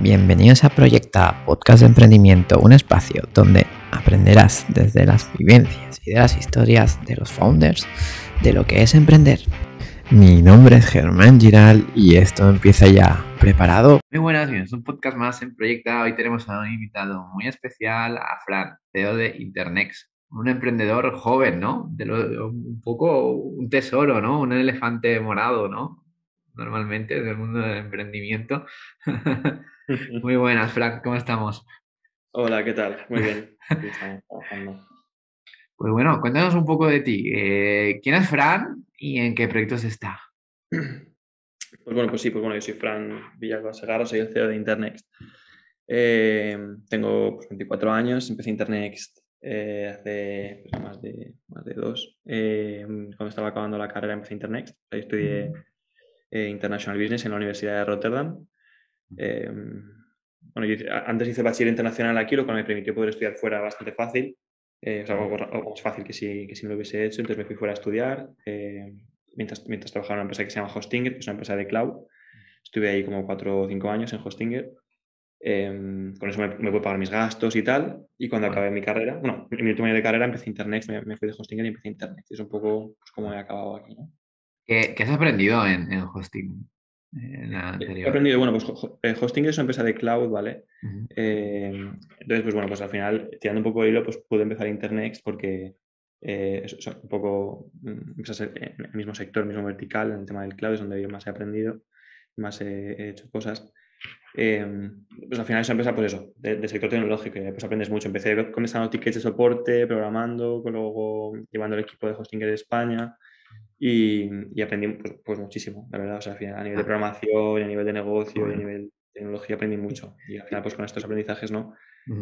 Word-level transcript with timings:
Bienvenidos 0.00 0.62
a 0.62 0.68
Proyecta, 0.68 1.44
podcast 1.44 1.80
de 1.80 1.86
emprendimiento, 1.86 2.60
un 2.60 2.72
espacio 2.72 3.24
donde 3.34 3.66
aprenderás 3.90 4.64
desde 4.68 5.04
las 5.04 5.28
vivencias 5.36 6.00
y 6.06 6.12
de 6.12 6.20
las 6.20 6.36
historias 6.38 7.04
de 7.04 7.16
los 7.16 7.32
founders 7.32 7.84
de 8.44 8.52
lo 8.52 8.64
que 8.64 8.82
es 8.82 8.94
emprender. 8.94 9.40
Mi 10.12 10.40
nombre 10.40 10.76
es 10.76 10.86
Germán 10.86 11.40
Giral 11.40 11.84
y 11.96 12.14
esto 12.14 12.48
empieza 12.48 12.86
ya. 12.86 13.24
¿Preparado? 13.40 13.98
Muy 14.12 14.20
buenas, 14.20 14.46
bienvenidos 14.46 14.72
un 14.72 14.84
podcast 14.84 15.16
más 15.16 15.42
en 15.42 15.56
Proyecta. 15.56 16.02
Hoy 16.02 16.14
tenemos 16.14 16.48
a 16.48 16.60
un 16.60 16.68
invitado 16.68 17.26
muy 17.34 17.48
especial, 17.48 18.18
a 18.18 18.38
Fran, 18.46 18.76
CEO 18.92 19.16
de 19.16 19.34
Internex. 19.36 20.12
Un 20.30 20.46
emprendedor 20.46 21.12
joven, 21.16 21.58
¿no? 21.58 21.88
De 21.90 22.04
un 22.40 22.80
poco 22.84 23.32
un 23.32 23.68
tesoro, 23.68 24.20
¿no? 24.20 24.40
Un 24.40 24.52
elefante 24.52 25.18
morado, 25.18 25.68
¿no? 25.68 26.04
Normalmente 26.58 27.22
del 27.22 27.36
mundo 27.36 27.60
del 27.60 27.78
emprendimiento. 27.78 28.66
Muy 30.22 30.34
buenas, 30.34 30.72
Frank, 30.72 31.04
¿cómo 31.04 31.14
estamos? 31.14 31.64
Hola, 32.32 32.64
¿qué 32.64 32.72
tal? 32.72 33.06
Muy 33.08 33.22
bien. 33.22 33.56
Pues 35.80 35.92
bueno, 35.92 36.20
cuéntanos 36.20 36.56
un 36.56 36.64
poco 36.64 36.88
de 36.88 36.98
ti. 36.98 37.30
Eh, 37.32 38.00
¿Quién 38.02 38.16
es 38.16 38.28
Fran 38.28 38.84
y 38.96 39.20
en 39.20 39.36
qué 39.36 39.46
proyectos 39.46 39.84
está? 39.84 40.20
Pues 40.68 41.94
bueno, 41.94 42.08
pues 42.08 42.20
sí, 42.20 42.30
pues 42.30 42.42
bueno, 42.42 42.56
yo 42.56 42.60
soy 42.60 42.74
Fran 42.74 43.38
Villalba 43.38 43.72
Segarra, 43.72 44.04
soy 44.04 44.18
el 44.18 44.32
CEO 44.32 44.48
de 44.48 44.56
Internext. 44.56 45.06
Eh, 45.86 46.58
tengo 46.90 47.38
24 47.48 47.88
pues, 47.88 47.96
años, 47.96 48.28
empecé 48.28 48.50
Internext 48.50 49.18
eh, 49.40 49.94
hace 49.94 50.64
pues, 50.68 50.82
más, 50.82 51.00
de, 51.00 51.34
más 51.46 51.64
de 51.64 51.74
dos. 51.74 52.18
cuando 52.24 53.28
estaba 53.28 53.46
acabando 53.46 53.78
la 53.78 53.86
carrera 53.86 54.14
empecé 54.14 54.34
Internext, 54.34 54.76
ahí 54.90 54.98
estudié 54.98 55.52
International 56.30 57.00
Business 57.00 57.24
en 57.24 57.30
la 57.30 57.36
Universidad 57.36 57.78
de 57.78 57.84
Rotterdam. 57.84 58.46
Em, 59.16 59.82
bueno, 60.54 60.74
antes 61.06 61.28
hice 61.28 61.42
bachiller 61.42 61.70
internacional 61.70 62.16
aquí, 62.18 62.36
lo 62.36 62.46
que 62.46 62.52
me 62.52 62.64
permitió 62.64 62.94
poder 62.94 63.10
estudiar 63.10 63.34
fuera 63.34 63.60
bastante 63.60 63.92
fácil. 63.92 64.36
Eh, 64.80 65.02
o 65.02 65.06
sea, 65.06 65.16
algo, 65.16 65.70
más 65.70 65.82
fácil 65.82 66.04
que 66.04 66.12
si, 66.12 66.46
que 66.46 66.54
si 66.54 66.64
no 66.64 66.70
lo 66.70 66.76
hubiese 66.76 67.04
hecho. 67.04 67.20
Entonces 67.20 67.38
me 67.38 67.44
fui 67.44 67.56
fuera 67.56 67.72
a 67.72 67.74
estudiar 67.74 68.28
eh, 68.46 68.92
mientras, 69.36 69.66
mientras 69.68 69.92
trabajaba 69.92 70.14
en 70.14 70.18
una 70.18 70.24
empresa 70.24 70.44
que 70.44 70.50
se 70.50 70.60
llama 70.60 70.72
Hostinger, 70.72 71.12
que 71.14 71.18
es 71.18 71.26
una 71.26 71.32
empresa 71.32 71.56
de 71.56 71.66
cloud. 71.66 72.06
Estuve 72.62 72.88
ahí 72.88 73.04
como 73.04 73.24
cuatro 73.26 73.62
o 73.62 73.68
cinco 73.68 73.90
años 73.90 74.12
en 74.12 74.20
Hostinger. 74.24 74.70
Em, 75.40 76.16
con 76.16 76.28
eso 76.28 76.40
me, 76.40 76.48
me, 76.48 76.70
puedo 76.70 76.82
pagar 76.82 76.98
mis 76.98 77.10
gastos 77.10 77.56
y 77.56 77.62
tal. 77.62 78.06
Y 78.18 78.28
cuando 78.28 78.48
acabé 78.48 78.70
mi 78.70 78.82
carrera, 78.82 79.16
bueno, 79.16 79.48
en 79.50 79.64
mi 79.64 79.70
último 79.70 79.86
año 79.86 79.94
de 79.94 80.02
carrera 80.02 80.24
empecé 80.24 80.48
Internet, 80.50 80.84
me, 80.88 81.16
fui 81.16 81.28
de 81.28 81.34
Hostinger 81.38 81.64
y 81.64 81.68
empecé 81.68 81.88
Internet. 81.88 82.24
Es 82.28 82.40
un 82.40 82.48
poco 82.48 82.94
pues, 82.98 83.10
como 83.12 83.32
he 83.32 83.38
acabado 83.38 83.76
aquí, 83.76 83.94
¿no? 83.94 84.10
¿Qué, 84.68 84.94
¿Qué, 84.94 85.02
has 85.02 85.10
aprendido 85.10 85.66
en, 85.66 85.90
en 85.90 86.02
Hosting? 86.02 86.68
He 87.10 88.06
aprendido, 88.06 88.38
bueno, 88.38 88.52
pues 88.52 88.66
eh, 89.02 89.14
Hosting 89.18 89.46
es 89.46 89.56
una 89.56 89.62
empresa 89.62 89.82
de 89.82 89.94
cloud, 89.94 90.28
¿vale? 90.28 90.66
Eh, 91.16 91.72
entonces, 92.20 92.42
pues 92.42 92.54
bueno, 92.54 92.68
pues 92.68 92.82
al 92.82 92.90
final, 92.90 93.30
tirando 93.40 93.60
un 93.60 93.64
poco 93.64 93.82
de 93.82 93.88
hilo, 93.88 94.04
pues 94.04 94.18
pude 94.28 94.42
empezar 94.42 94.66
Internext 94.66 95.24
porque 95.24 95.74
eh, 96.20 96.62
es, 96.64 96.86
un 96.86 97.08
poco 97.08 97.70
mm, 97.80 98.20
en 98.20 98.84
el 98.84 98.92
mismo 98.92 99.14
sector, 99.14 99.46
mismo 99.46 99.64
vertical, 99.64 100.12
en 100.12 100.20
el 100.20 100.26
tema 100.26 100.42
del 100.42 100.54
cloud, 100.54 100.74
es 100.74 100.80
donde 100.80 101.00
yo 101.00 101.08
más 101.08 101.26
he 101.26 101.30
aprendido, 101.30 101.80
más 102.36 102.60
he, 102.60 103.08
hecho 103.08 103.30
cosas. 103.30 103.72
pues 104.34 105.38
al 105.38 105.46
final 105.46 105.62
es 105.62 105.68
una 105.68 105.80
empresa, 105.80 105.94
pues 105.94 106.12
eso, 106.12 106.30
de, 106.36 106.68
sector 106.68 106.90
tecnológico, 106.90 107.40
pues 107.40 107.64
aprendes 107.64 107.88
mucho. 107.88 108.08
Empecé 108.08 108.50
contestando 108.50 108.90
tickets 108.90 109.16
de 109.16 109.22
soporte, 109.22 109.86
programando, 109.86 110.62
luego 110.66 111.32
llevando 111.50 111.74
el 111.74 111.84
equipo 111.84 112.06
de 112.06 112.12
Hostinger 112.12 112.48
de 112.48 112.54
España, 112.54 113.16
y, 113.78 114.60
aprendí 114.60 114.88
pues, 114.88 115.14
pues, 115.24 115.38
muchísimo, 115.38 115.88
la 115.90 115.98
verdad. 115.98 116.18
O 116.18 116.20
sea, 116.20 116.32
al 116.32 116.38
final, 116.38 116.56
a 116.56 116.62
nivel 116.62 116.76
de 116.76 116.82
ah. 116.82 116.86
programación, 116.86 117.62
a 117.62 117.66
nivel 117.66 117.86
de 117.86 117.92
negocio, 117.92 118.48
y 118.48 118.52
a 118.52 118.56
nivel 118.56 118.82
de 118.84 118.90
tecnología 119.12 119.56
aprendí 119.56 119.76
mucho. 119.76 120.16
Y 120.28 120.38
al 120.38 120.46
final, 120.46 120.62
pues 120.62 120.74
con 120.74 120.84
estos 120.84 121.04
aprendizajes, 121.04 121.50
¿no? 121.50 121.74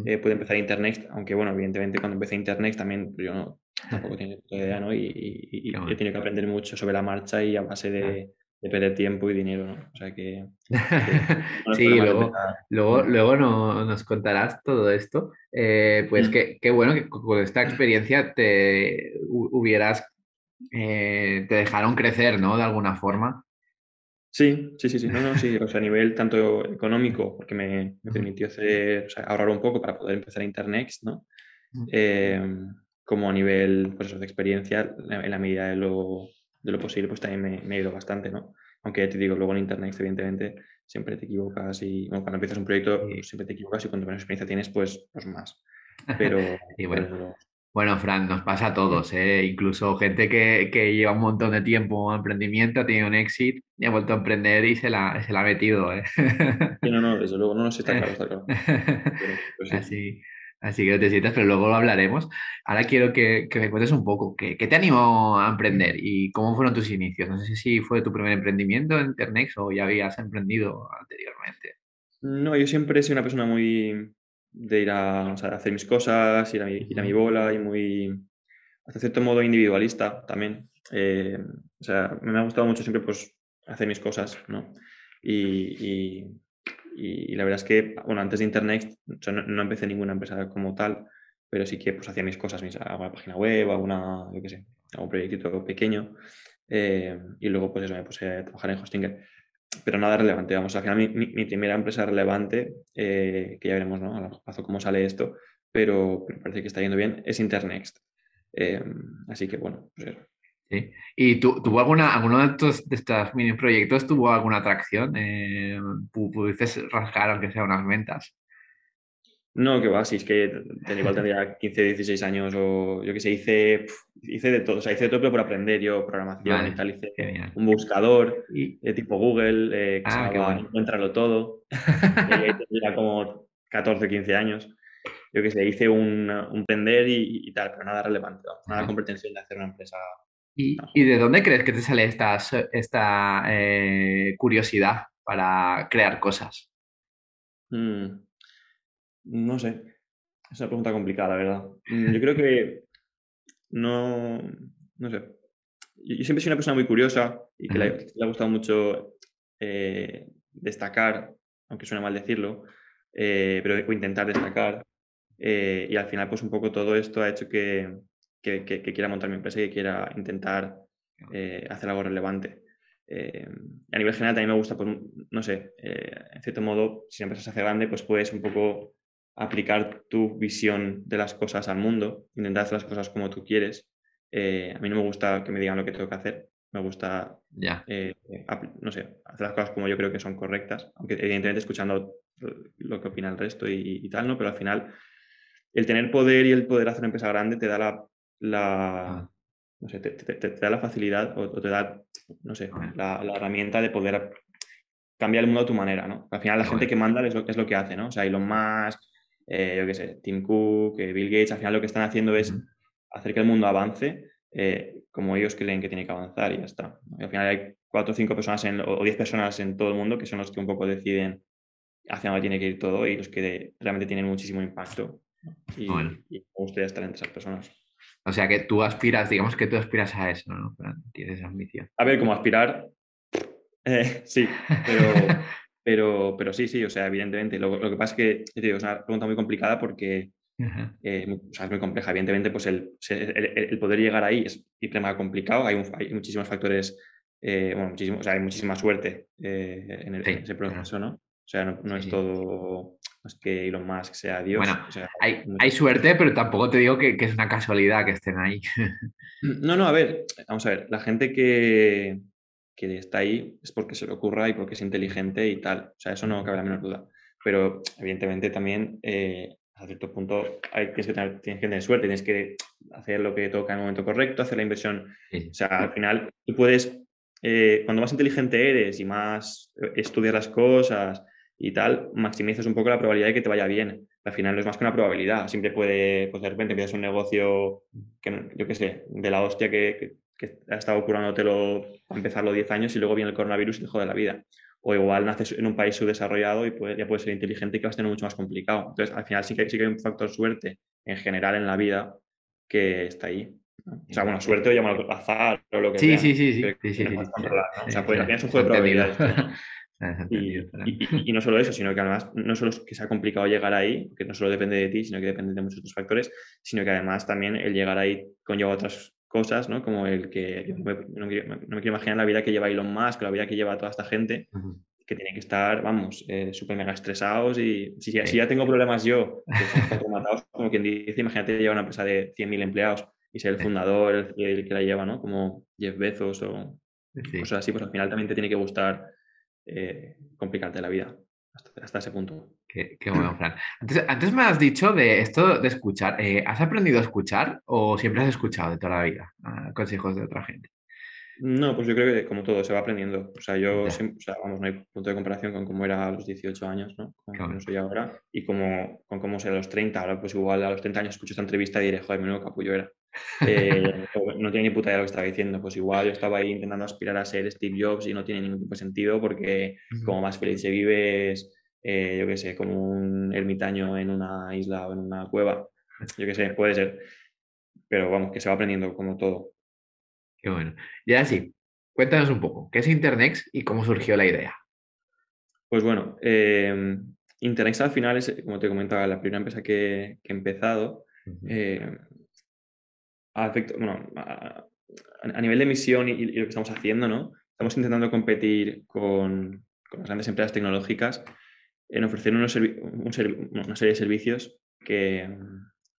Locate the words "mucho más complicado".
298.10-298.88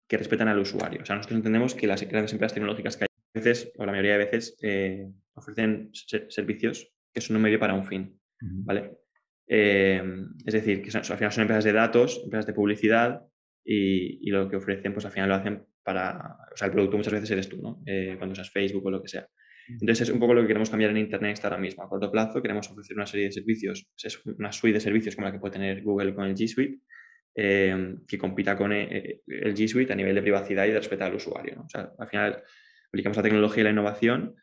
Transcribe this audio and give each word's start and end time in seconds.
que, 0.07 0.17
respetan 0.17 0.47
al 0.47 0.59
usuario. 0.59 1.01
O 1.01 1.05
sea, 1.05 1.15
nosotros 1.15 1.37
entendemos 1.37 1.75
que 1.75 1.87
las 1.87 2.01
grandes 2.07 2.33
empresas 2.33 2.53
tecnológicas 2.53 2.97
que 2.97 3.05
hay 3.05 3.07
a 3.07 3.39
veces, 3.39 3.71
o 3.77 3.85
la 3.85 3.91
mayoría 3.91 4.13
de 4.13 4.25
veces, 4.25 4.57
eh, 4.61 5.07
ofrecen 5.33 5.89
servicios 5.93 6.91
que 7.13 7.21
son 7.21 7.37
un 7.37 7.43
medio 7.43 7.59
para 7.59 7.73
un 7.73 7.85
fin. 7.85 8.19
¿vale? 8.39 8.97
Eh, 9.47 10.03
es 10.45 10.53
decir, 10.53 10.81
que 10.81 10.95
al 10.95 11.03
final 11.03 11.31
son 11.31 11.43
empresas 11.43 11.63
de 11.63 11.73
datos, 11.73 12.21
empresas 12.23 12.47
de 12.47 12.53
publicidad 12.53 13.21
y, 13.63 14.27
y, 14.27 14.31
lo 14.31 14.49
que 14.49 14.57
ofrecen, 14.57 14.93
pues 14.93 15.05
al 15.05 15.11
final 15.11 15.29
lo 15.29 15.35
hacen 15.35 15.65
para, 15.87 16.17
o 16.53 16.57
sea, 16.57 16.65
el 16.65 16.73
producto 16.73 16.97
muchas 16.97 17.13
veces 17.13 17.31
eres 17.31 17.47
tú, 17.47 17.61
¿no? 17.61 17.81
Eh, 17.85 18.15
cuando 18.17 18.35
seas 18.35 18.49
Facebook 18.49 18.85
o 18.85 18.91
lo 18.91 19.01
que 19.01 19.07
sea. 19.07 19.25
Entonces 19.69 20.01
es 20.01 20.13
un 20.13 20.19
poco 20.19 20.33
lo 20.33 20.41
que 20.41 20.47
queremos 20.47 20.69
cambiar 20.69 20.91
en 20.91 20.97
Internet 20.97 21.39
ahora 21.43 21.57
mismo. 21.57 21.81
A 21.81 21.87
corto 21.87 22.11
plazo 22.11 22.41
queremos 22.41 22.69
ofrecer 22.69 22.97
una 22.97 23.05
serie 23.05 23.27
de 23.27 23.31
servicios, 23.31 23.87
es 24.03 24.21
una 24.25 24.51
suite 24.51 24.73
de 24.73 24.81
servicios 24.81 25.15
como 25.15 25.27
la 25.27 25.31
que 25.31 25.39
puede 25.39 25.53
tener 25.53 25.81
Google 25.81 26.13
con 26.13 26.25
el 26.25 26.35
G 26.35 26.45
Suite, 26.45 26.81
eh, 27.33 27.95
que 28.05 28.17
compita 28.17 28.57
con 28.57 28.73
eh, 28.73 29.21
el, 29.27 29.55
G 29.55 29.65
Suite 29.65 29.93
a 29.93 29.95
nivel 29.95 30.13
de 30.13 30.21
privacidad 30.21 30.65
y 30.65 30.71
de 30.71 30.77
respeto 30.77 31.05
al 31.05 31.15
usuario. 31.15 31.55
¿no? 31.55 31.61
O 31.63 31.69
sea, 31.69 31.89
al 31.97 32.07
final 32.09 32.43
aplicamos 32.89 33.15
la 33.15 33.23
tecnología 33.23 33.61
y 33.61 33.63
la 33.63 33.71
innovación 33.71 34.35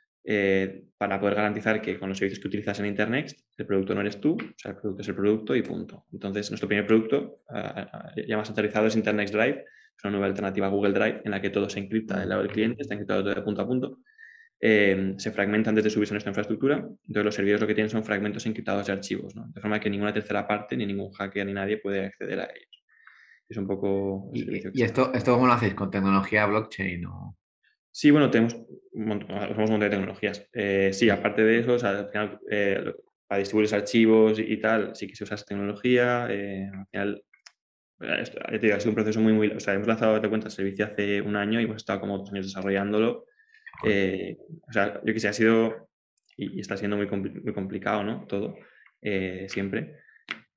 para 0.97 1.21
poder 1.21 1.35
garantizar 1.35 1.83
que 1.83 1.99
con 1.99 2.09
los 2.09 2.17
servicios 2.17 2.41
que 2.41 2.49
utilizas 2.49 2.81
en 2.81 2.87
Internet, 2.87 3.37
el 3.59 3.67
producto 3.67 3.95
no 3.95 4.01
eres 4.01 4.19
tú, 4.19 4.39
o 4.41 4.55
sea, 4.57 4.71
el 4.71 4.79
producto 4.79 5.03
es 5.03 5.09
el 5.09 5.15
producto 5.15 5.55
y 5.55 5.61
punto. 5.61 6.07
Entonces, 6.11 6.51
nuestro 6.51 6.67
primer 6.67 6.87
producto, 6.87 7.43
ya 8.27 8.39
más 8.39 8.49
aterrizado, 8.49 8.87
es 8.87 8.97
Internet 8.97 9.31
Drive, 9.31 9.67
es 9.97 10.05
una 10.05 10.13
nueva 10.13 10.27
alternativa 10.27 10.67
a 10.67 10.71
Google 10.71 10.93
Drive 10.93 11.23
en 11.25 11.31
la 11.31 11.41
que 11.41 11.51
todo 11.51 11.69
se 11.69 11.79
encripta 11.79 12.19
del 12.19 12.29
lado 12.29 12.43
del 12.43 12.51
cliente, 12.51 12.83
está 12.83 12.95
encriptado 12.95 13.23
todo 13.23 13.35
de 13.35 13.43
punto 13.43 13.63
a 13.63 13.67
punto. 13.67 13.99
Eh, 14.61 15.15
se 15.19 15.31
fragmenta 15.31 15.71
antes 15.71 15.85
de 15.85 15.91
subirse 15.91 16.15
a 16.15 16.17
nuestra 16.17 16.31
infraestructura. 16.31 16.77
Entonces, 16.77 17.25
los 17.25 17.35
servidores 17.35 17.61
lo 17.61 17.67
que 17.67 17.75
tienen 17.75 17.91
son 17.91 18.05
fragmentos 18.05 18.47
encriptados 18.47 18.87
de 18.87 18.93
archivos, 18.93 19.35
¿no? 19.35 19.47
de 19.49 19.61
forma 19.61 19.79
que 19.79 19.91
ninguna 19.91 20.13
tercera 20.13 20.47
parte, 20.47 20.77
ni 20.77 20.87
ningún 20.87 21.13
hacker, 21.13 21.47
ni 21.47 21.53
nadie 21.53 21.79
puede 21.79 22.07
acceder 22.07 22.41
a 22.41 22.45
ellos. 22.45 22.85
Es 23.49 23.57
un 23.57 23.67
poco. 23.67 24.31
¿Y, 24.33 24.83
esto, 24.83 25.13
esto 25.13 25.35
cómo 25.35 25.47
lo 25.47 25.53
hacéis? 25.53 25.75
¿Con 25.75 25.91
tecnología 25.91 26.47
blockchain? 26.47 27.05
O... 27.07 27.37
Sí, 27.91 28.11
bueno, 28.11 28.31
tenemos 28.31 28.57
un 28.93 29.05
montón, 29.05 29.31
un 29.37 29.57
montón 29.57 29.81
de 29.81 29.91
tecnologías. 29.91 30.49
Eh, 30.53 30.91
sí, 30.93 31.11
aparte 31.11 31.45
de 31.45 31.59
eso, 31.59 31.75
al 31.87 32.09
final, 32.09 32.41
eh, 32.51 32.93
para 33.27 33.39
distribuir 33.39 33.65
los 33.65 33.73
archivos 33.75 34.39
y, 34.39 34.57
tal, 34.57 34.97
sí 34.97 35.07
que 35.07 35.15
se 35.15 35.25
usa 35.25 35.35
esa 35.35 35.45
tecnología. 35.45 36.27
Eh, 36.31 36.71
al 36.73 36.87
final, 36.87 37.25
esto, 38.21 38.41
te 38.51 38.59
digo, 38.59 38.75
ha 38.75 38.81
sido 38.81 38.91
un 38.91 38.95
proceso 38.95 39.21
muy, 39.21 39.33
muy... 39.33 39.49
O 39.49 39.61
sea, 39.61 39.75
hemos 39.75 39.89
lanzado, 39.89 40.19
de 40.19 40.29
cuenta, 40.29 40.49
el 40.49 40.53
servicio 40.53 40.85
hace 40.85 41.21
un 41.21 41.37
año 41.37 41.61
y 41.61 41.65
hemos 41.65 41.77
estado 41.77 42.01
como 42.01 42.19
dos 42.19 42.31
años 42.33 42.47
desarrollándolo. 42.47 43.27
o 43.83 44.73
sea, 44.73 45.01
yo 45.05 45.13
que 45.13 45.21
sé, 45.21 45.29
ha 45.29 45.33
sido 45.33 45.89
y, 46.37 46.61
está 46.61 46.77
siendo 46.77 46.97
muy, 46.97 47.07
muy 47.07 47.53
complicado, 47.53 48.03
¿no? 48.03 48.27
Todo, 48.27 48.57
siempre. 49.49 49.97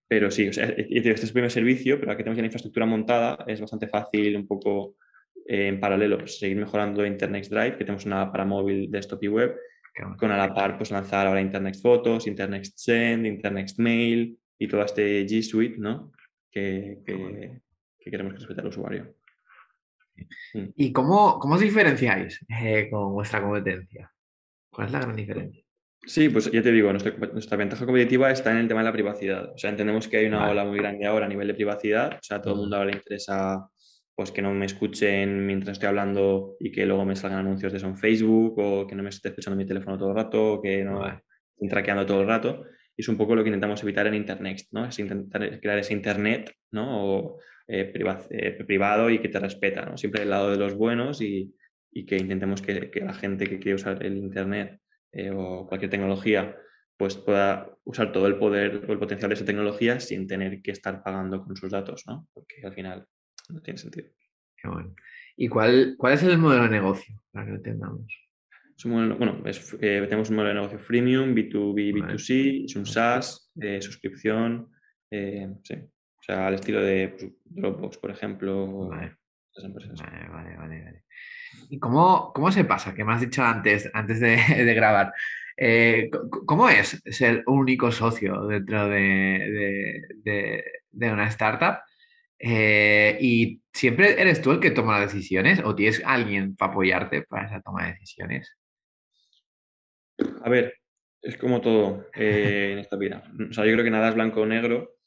Pero 0.08 0.32
sí, 0.32 0.48
o 0.48 0.54
sea, 0.54 0.66
este 0.66 1.12
es 1.12 1.24
el 1.24 1.34
primer 1.34 1.52
servicio, 1.52 2.00
pero 2.00 2.12
aquí 2.12 2.24
tenemos 2.24 2.38
ya 2.38 2.42
la 2.42 2.48
infraestructura 2.48 2.86
montada, 2.86 3.44
es 3.48 3.60
bastante 3.60 3.88
fácil 3.88 4.38
un 4.38 4.48
poco 4.48 4.96
en 5.46 5.80
paralelo 5.80 6.18
pues, 6.18 6.40
seguir 6.40 6.58
mejorando 6.58 7.06
Internet 7.06 7.48
Drive, 7.50 7.78
que 7.78 7.86
tenemos 7.86 8.06
una 8.06 8.32
para 8.32 8.46
móvil, 8.46 8.90
desktop 8.90 9.24
y 9.24 9.28
web, 9.28 9.56
con 10.18 10.32
a 10.32 10.38
la 10.38 10.54
par 10.54 10.78
pues 10.78 10.92
lanzar 10.92 11.28
ahora 11.28 11.42
Internet 11.42 11.78
Fotos, 11.82 12.28
Internet 12.28 12.66
Send, 12.76 13.26
Internet 13.26 13.72
Mail 13.78 14.38
y 14.60 14.68
todo 14.68 14.84
este 14.84 15.26
G 15.26 15.42
Suite, 15.42 15.78
¿no? 15.78 16.12
Que, 16.52 17.00
que, 17.06 17.62
queremos 18.10 18.34
que 18.34 18.40
respete 18.40 18.62
al 18.62 18.68
usuario. 18.68 19.16
Mm. 20.54 20.68
¿Y 20.76 20.92
cómo, 20.92 21.40
cómo 21.40 21.56
os 21.56 21.62
diferenciáis 21.62 22.46
eh, 22.50 22.88
con 22.90 23.14
vuestra 23.14 23.42
competencia? 23.42 24.12
¿Cuál 24.70 24.88
es 24.88 24.94
la 24.94 25.00
gran 25.00 25.16
diferencia? 25.16 25.64
Sí, 26.06 26.30
pues 26.30 26.50
ya 26.50 26.62
te 26.62 26.72
digo, 26.72 26.92
nuestra, 26.94 27.58
ventaja 27.58 27.86
competitiva 27.86 28.32
está 28.32 28.52
en 28.52 28.60
el 28.60 28.68
tema 28.68 28.80
de 28.80 28.86
la 28.86 28.94
privacidad. 28.94 29.54
O 29.54 29.58
sea, 29.58 29.70
entendemos 29.70 30.08
que 30.08 30.18
hay 30.18 30.26
una 30.26 30.50
ola 30.50 30.64
muy 30.64 30.78
grande 30.78 31.06
ahora 31.06 31.26
a 31.26 31.30
nivel 31.30 31.48
de 31.48 31.54
privacidad. 31.54 32.14
O 32.14 32.24
sea, 32.24 32.38
a 32.38 32.42
todo 32.42 32.54
el 32.54 32.58
mm. 32.58 32.62
mundo 32.62 32.78
ahora 32.78 32.92
le 32.92 32.98
interesa 32.98 33.70
pues 34.16 34.32
que 34.32 34.42
no 34.42 34.52
me 34.52 34.66
escuchen 34.66 35.46
mientras 35.46 35.74
estoy 35.74 35.90
hablando 35.90 36.56
y 36.60 36.72
que 36.72 36.88
luego 36.88 37.06
me 37.06 37.16
salgan 37.16 37.42
anuncios 37.42 37.72
de 37.72 37.78
eso 37.78 37.86
en 37.86 37.98
Facebook 37.98 38.58
o 38.58 38.88
que 38.88 38.96
no 38.96 39.04
me 39.04 39.10
esté 39.10 39.30
escuchando 39.30 39.56
mi 39.56 39.66
teléfono 39.66 39.96
todo 39.96 40.10
el 40.10 40.16
rato 40.16 40.54
o 40.54 40.62
que 40.62 40.84
no 40.84 41.06
estén 41.06 41.70
traqueando 41.70 42.04
todo 42.04 42.22
el 42.22 42.28
rato. 42.28 42.64
Y 42.98 43.04
es 43.04 43.08
un 43.08 43.16
poco 43.16 43.36
lo 43.36 43.44
que 43.44 43.50
intentamos 43.50 43.82
evitar 43.84 44.08
en 44.08 44.16
Internet, 44.16 44.64
¿no? 44.72 44.86
Es 44.86 44.98
intentar 44.98 45.60
crear 45.62 45.78
ese 45.78 45.94
Internet, 45.94 46.52
¿no? 46.72 47.06
O, 47.06 47.40
eh, 47.68 47.94
eh, 48.30 48.64
privado 48.66 49.10
y 49.10 49.20
que 49.20 49.30
te 49.30 49.40
respeta, 49.40 49.86
¿no? 49.86 49.98
Siempre 49.98 50.22
del 50.22 50.32
lado 50.32 50.50
de 50.50 50.58
los 50.58 50.74
buenos 50.74 51.22
y, 51.22 51.54
y 51.92 52.06
que 52.06 52.18
intentemos 52.18 52.62
que, 52.62 52.90
que, 52.90 53.02
la 53.02 53.14
gente 53.14 53.48
que 53.48 53.60
quiere 53.60 53.76
usar 53.76 54.04
el 54.04 54.18
Internet 54.18 54.80
eh, 55.12 55.32
o 55.32 55.68
cualquier 55.68 55.92
tecnología 55.92 56.58
pues 56.98 57.16
pueda 57.16 57.78
usar 57.84 58.12
todo 58.12 58.26
el 58.26 58.38
poder 58.38 58.86
o 58.88 58.92
el 58.92 58.98
potencial 58.98 59.30
de 59.30 59.36
esa 59.36 59.46
tecnología 59.46 60.00
sin 60.00 60.28
tener 60.28 60.62
que 60.62 60.72
estar 60.72 61.04
pagando 61.04 61.44
con 61.44 61.56
sus 61.56 61.70
datos, 61.70 62.04
¿no? 62.08 62.28
Porque 62.34 62.56
al 62.64 62.74
final 62.74 63.06
no 63.50 63.62
tiene 63.62 63.78
sentido. 63.78 64.10
Qué 64.56 64.68
bueno. 64.68 64.96
¿Y 65.36 65.48
cuál, 65.48 65.96
cuál 65.98 66.14
es 66.14 66.24
el 66.24 66.40
modelo 66.40 66.64
de 66.64 66.70
negocio 66.70 67.22
para 67.32 67.46
que 67.46 67.52
lo 67.52 67.58
entendamos? 67.58 68.27
Bueno, 68.86 69.44
eh, 69.46 70.06
tenemos 70.08 70.30
un 70.30 70.36
modelo 70.36 70.50
de 70.50 70.56
negocio 70.56 70.80
freemium, 70.80 71.34
B2B, 71.34 71.94
B2C, 71.94 72.66
es 72.66 72.76
un 72.76 72.86
SaaS, 72.86 73.52
de 73.56 73.82
suscripción, 73.82 74.70
eh, 75.12 75.48
sí. 75.64 75.76
O 75.76 76.24
sea, 76.24 76.48
al 76.48 76.56
estilo 76.56 76.82
de 76.82 77.10
pues, 77.10 77.32
Dropbox, 77.46 77.98
por 77.98 78.12
ejemplo. 78.12 78.90
Vale. 78.90 79.16
Vale, 79.60 80.28
vale, 80.30 80.56
vale, 80.56 81.04
¿Y 81.70 81.80
cómo, 81.80 82.32
cómo, 82.32 82.52
se 82.52 82.64
pasa? 82.64 82.94
Que 82.94 83.04
me 83.04 83.14
has 83.14 83.22
dicho 83.22 83.44
antes, 83.44 83.90
antes 83.92 84.20
de, 84.20 84.36
de 84.66 84.74
grabar. 84.76 85.12
Eh, 85.56 86.12
¿Cómo 86.46 86.70
es 86.70 87.02
ser 87.06 87.44
único 87.48 87.92
socio 87.92 88.46
dentro 88.46 88.88
de, 88.88 90.04
de, 90.24 90.64
de 90.92 91.12
una 91.12 91.28
startup? 91.30 91.80
Eh, 92.40 93.18
¿Y 93.20 93.62
siempre 93.74 94.22
eres 94.22 94.42
tú 94.42 94.52
el 94.52 94.60
que 94.60 94.72
toma 94.72 95.00
las 95.00 95.14
decisiones 95.14 95.60
o 95.64 95.76
tienes 95.76 96.02
alguien 96.06 96.56
para 96.56 96.72
apoyarte 96.72 97.24
para 97.24 97.48
esa 97.48 97.62
toma 97.62 97.86
de 97.86 97.94
decisiones? 97.94 98.56
A 100.42 100.50
ver, 100.50 100.74
es 101.22 101.38
como 101.38 101.62
todo 101.62 102.08
eh, 102.16 102.70
en 102.74 102.80
esta 102.80 102.96
vida. 102.96 103.24
O 103.50 103.54
sea, 103.54 103.66
yo 103.66 103.74
creo 103.74 103.84
que 103.84 103.92
nada 103.92 104.10
es 104.10 104.16
blanco 104.16 104.42
o 104.42 104.46
negro. 104.46 104.98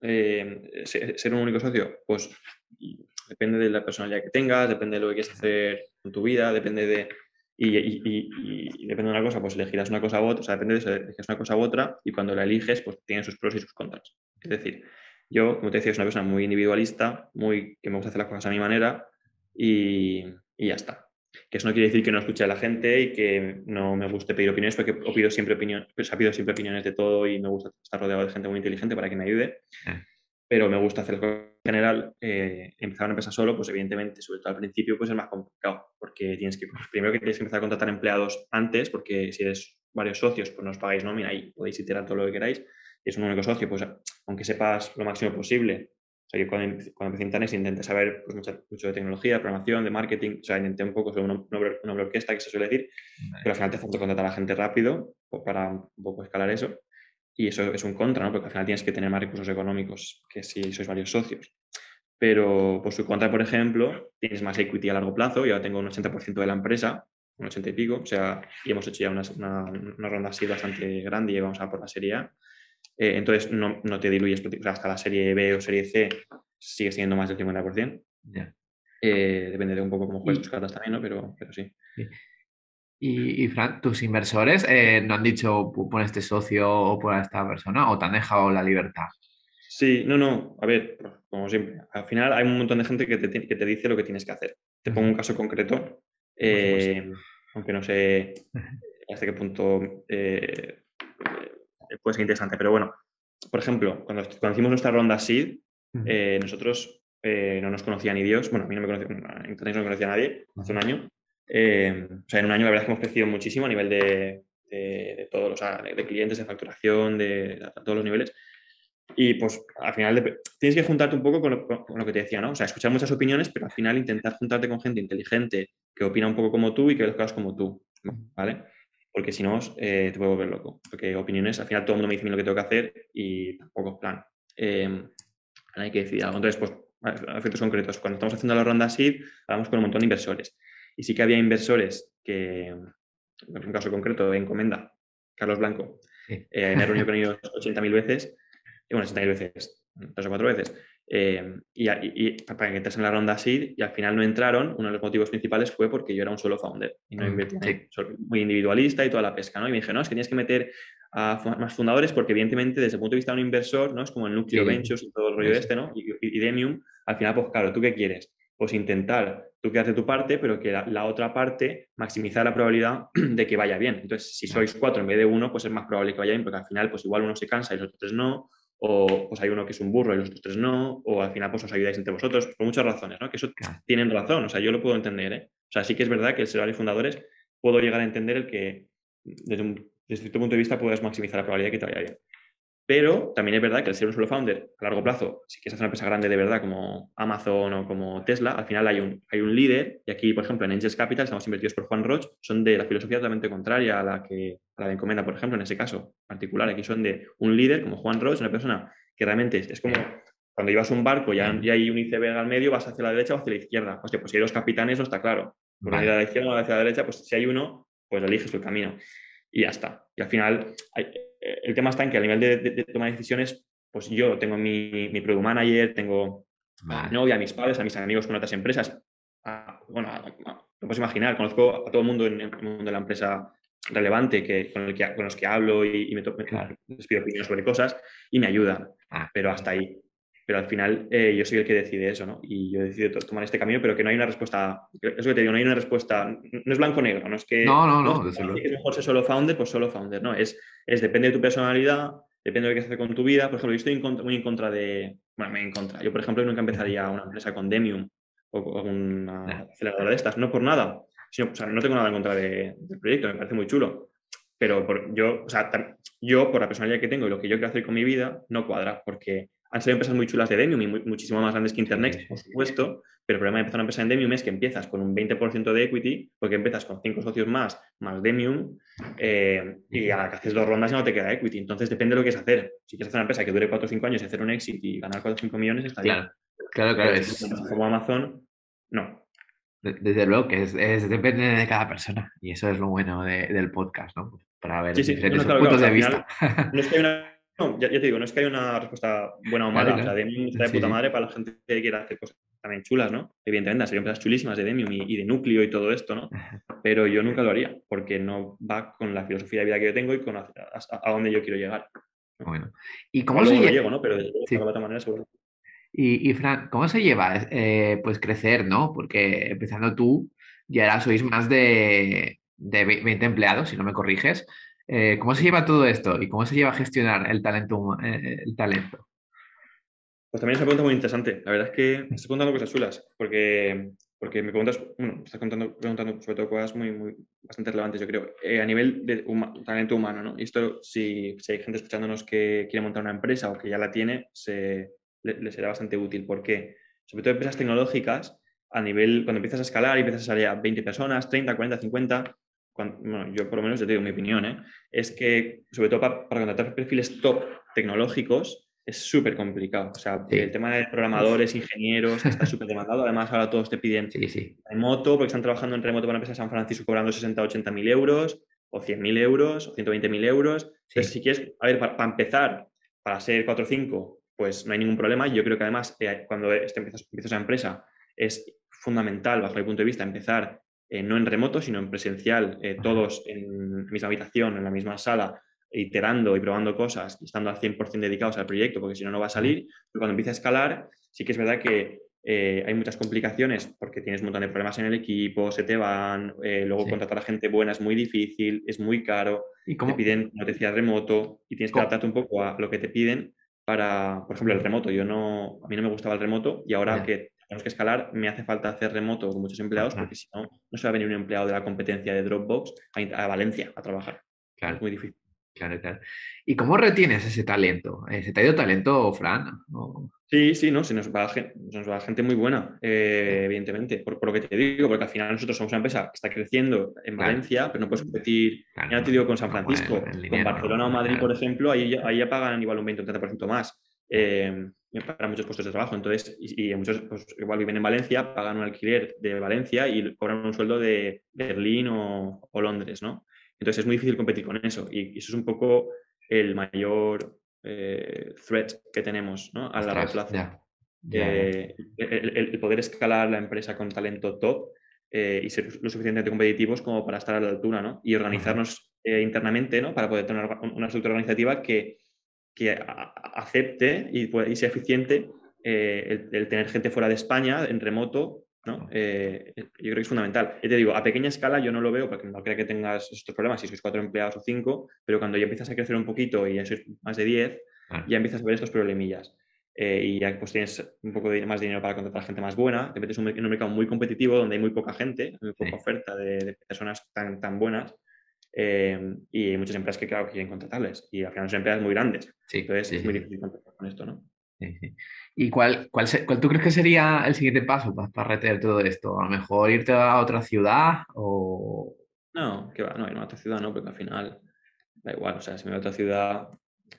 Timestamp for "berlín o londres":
441.32-443.02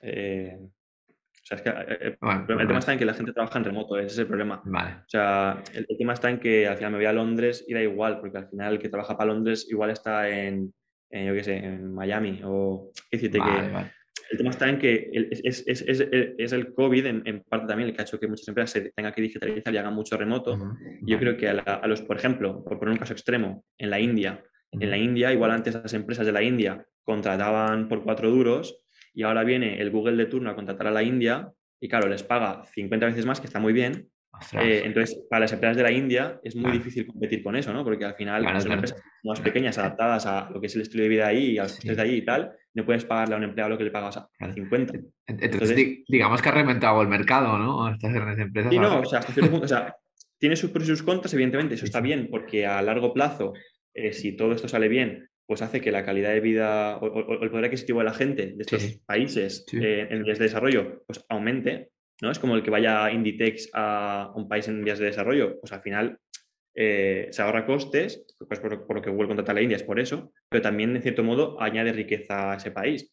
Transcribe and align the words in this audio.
Eh, 0.02 0.58
o 0.60 1.46
sea, 1.48 1.58
es 1.58 1.62
que 1.62 1.70
eh, 1.70 1.98
eh, 2.02 2.17
el 2.22 2.67
tema 2.67 2.80
está 2.80 2.93
en 2.93 3.00
que 3.00 3.06
la 3.06 3.13
gente 3.13 3.32
trabaja 3.32 3.58
en 3.58 3.65
remoto, 3.65 3.98
ese 3.98 4.08
es 4.08 4.17
el 4.20 4.28
problema. 4.28 4.62
Vale. 4.65 4.96
O 4.96 5.10
sea, 5.10 5.63
el, 5.74 5.88
tema 5.98 6.13
está 6.13 6.30
en 6.30 6.39
que 6.39 6.67
al 6.67 6.76
final 6.76 6.91
me 6.91 6.98
voy 6.98 7.06
a 7.06 7.13
Londres 7.13 7.63
y 7.67 7.74
da 7.74 7.82
igual, 7.82 8.20
porque 8.20 8.38
al 8.38 8.50
final 8.50 8.74
el 8.74 8.80
que 8.80 8.89
trabaja 8.89 9.17
para 9.17 9.34
Londres 9.34 9.65
igual 9.70 9.91
está 9.91 10.30
en, 10.30 10.74
yo 11.10 11.34
qué 11.34 11.43
sé, 11.43 11.58
en 11.58 11.93
Miami 11.93 12.41
o 12.43 12.91
decirte 13.10 13.39
que 13.39 13.89
el 14.29 14.37
tema 14.37 14.49
está 14.49 14.69
en 14.69 14.79
que 14.79 15.09
es, 15.11 15.63
es, 15.65 15.81
es, 15.87 16.07
es 16.11 16.51
el 16.51 16.73
COVID 16.73 17.05
en, 17.05 17.43
parte 17.47 17.67
también 17.67 17.89
el 17.89 17.95
que 17.95 18.01
ha 18.01 18.05
hecho 18.05 18.19
que 18.19 18.27
muchas 18.27 18.47
empresas 18.47 18.71
se 18.71 18.91
tengan 18.91 19.13
que 19.13 19.21
digitalizar 19.21 19.73
y 19.73 19.77
hagan 19.77 19.93
mucho 19.93 20.17
remoto. 20.17 20.57
Yo 21.01 21.19
creo 21.19 21.37
que 21.37 21.47
a, 21.49 21.87
los, 21.87 22.01
por 22.01 22.17
ejemplo, 22.17 22.63
por 22.63 22.79
poner 22.79 22.93
un 22.93 22.99
caso 22.99 23.13
extremo, 23.13 23.63
en 23.77 23.89
la 23.89 23.99
India, 23.99 24.43
en 24.71 24.89
la 24.89 24.97
India, 24.97 25.31
igual 25.31 25.51
antes 25.51 25.73
las 25.73 25.93
empresas 25.93 26.25
de 26.25 26.31
la 26.31 26.43
India 26.43 26.85
contrataban 27.03 27.87
por 27.87 28.03
cuatro 28.03 28.29
duros 28.29 28.83
y 29.13 29.23
ahora 29.23 29.43
viene 29.43 29.81
el 29.81 29.91
Google 29.91 30.17
de 30.17 30.25
turno 30.25 30.49
a 30.49 30.55
contratar 30.55 30.87
a 30.87 30.91
la 30.91 31.03
India 31.03 31.51
y 31.79 31.87
claro, 31.87 32.09
les 32.09 32.23
paga 32.23 32.63
50 32.73 33.05
veces 33.05 33.25
más, 33.25 33.39
que 33.39 33.47
está 33.47 33.59
muy 33.59 33.71
bien, 33.71 34.09
eh, 34.53 34.81
entonces, 34.85 35.19
para 35.29 35.41
las 35.41 35.53
empresas 35.53 35.77
de 35.77 35.83
la 35.83 35.91
India 35.91 36.39
es 36.43 36.55
muy 36.55 36.71
difícil 36.71 37.07
competir 37.07 37.43
con 37.43 37.55
eso, 37.55 37.73
¿no? 37.73 37.83
Porque 37.83 38.05
al 38.05 38.15
final 38.15 38.43
son 38.61 38.71
empresas 38.71 39.01
más 39.23 39.39
pequeñas, 39.41 39.77
adaptadas 39.77 40.25
a 40.25 40.49
lo 40.51 40.61
que 40.61 40.67
es 40.67 40.75
el 40.75 40.83
estilo 40.83 41.03
de 41.03 41.09
vida 41.09 41.27
ahí 41.27 41.51
y 41.51 41.57
a 41.57 41.63
los 41.63 41.73
costes 41.73 41.97
de 41.97 42.01
ahí 42.03 42.15
y 42.15 42.25
tal, 42.25 42.51
no 42.73 42.85
puedes 42.85 43.05
pagarle 43.05 43.35
a 43.35 43.37
un 43.37 43.43
empleado 43.43 43.71
lo 43.71 43.77
que 43.77 43.83
le 43.83 43.91
pagas 43.91 44.17
a 44.17 44.53
50. 44.53 44.93
Entonces, 45.27 46.03
digamos 46.07 46.41
que 46.41 46.49
ha 46.49 46.51
reventado 46.51 47.01
el 47.01 47.07
mercado, 47.07 47.57
¿no? 47.57 47.89
Estas 47.91 48.13
grandes 48.13 48.39
empresas. 48.39 48.71
Y 48.71 48.79
no, 48.79 49.01
o 49.01 49.05
sea, 49.05 49.19
hasta 49.19 49.33
cierto 49.33 49.51
punto, 49.51 49.65
o 49.65 49.69
sea, 49.69 49.95
tiene 50.37 50.55
sus 50.55 50.69
pros 50.69 50.85
y 50.85 50.87
sus 50.87 51.03
contras, 51.03 51.33
evidentemente, 51.33 51.75
eso 51.75 51.85
está 51.85 52.01
bien, 52.01 52.27
porque 52.29 52.65
a 52.65 52.81
largo 52.81 53.13
plazo, 53.13 53.53
eh, 53.93 54.13
si 54.13 54.35
todo 54.35 54.53
esto 54.53 54.67
sale 54.67 54.87
bien, 54.87 55.27
pues 55.47 55.61
hace 55.61 55.81
que 55.81 55.91
la 55.91 56.05
calidad 56.05 56.31
de 56.31 56.41
vida 56.41 56.97
o, 56.97 57.41
el 57.41 57.49
poder 57.49 57.65
adquisitivo 57.65 57.99
de 57.99 58.05
la 58.05 58.13
gente 58.13 58.53
de 58.55 58.61
estos 58.61 58.99
países 59.05 59.65
eh, 59.73 60.07
en 60.11 60.23
vías 60.23 60.37
de 60.37 60.43
desarrollo 60.43 61.03
pues 61.07 61.25
aumente 61.29 61.91
¿no? 62.21 62.32
Es 62.32 62.39
como 62.39 62.56
el 62.56 62.63
que 62.63 62.71
vaya 62.71 63.12
Inditex 63.12 63.69
a 63.73 64.32
un 64.36 64.47
país 64.47 64.67
en 64.67 64.84
vías 64.84 64.99
de 64.99 65.06
desarrollo, 65.06 65.60
pues 65.60 65.71
al 65.71 65.82
final 65.82 66.19
eh, 66.75 67.27
se 67.32 67.41
ahorra 67.41 67.65
costes, 67.65 68.25
pues 68.47 68.60
por, 68.60 68.95
lo 68.95 69.01
que 69.01 69.10
Google 69.10 69.27
contrata 69.27 69.51
a 69.51 69.56
la 69.56 69.62
India 69.62 69.77
es 69.77 69.84
por 69.84 69.99
eso, 69.99 70.32
pero 70.47 70.62
también, 70.62 70.95
en 70.95 71.01
cierto 71.01 71.23
modo, 71.23 71.60
añade 71.62 71.91
riqueza 71.91 72.51
a 72.51 72.56
ese 72.56 72.71
país. 72.71 73.12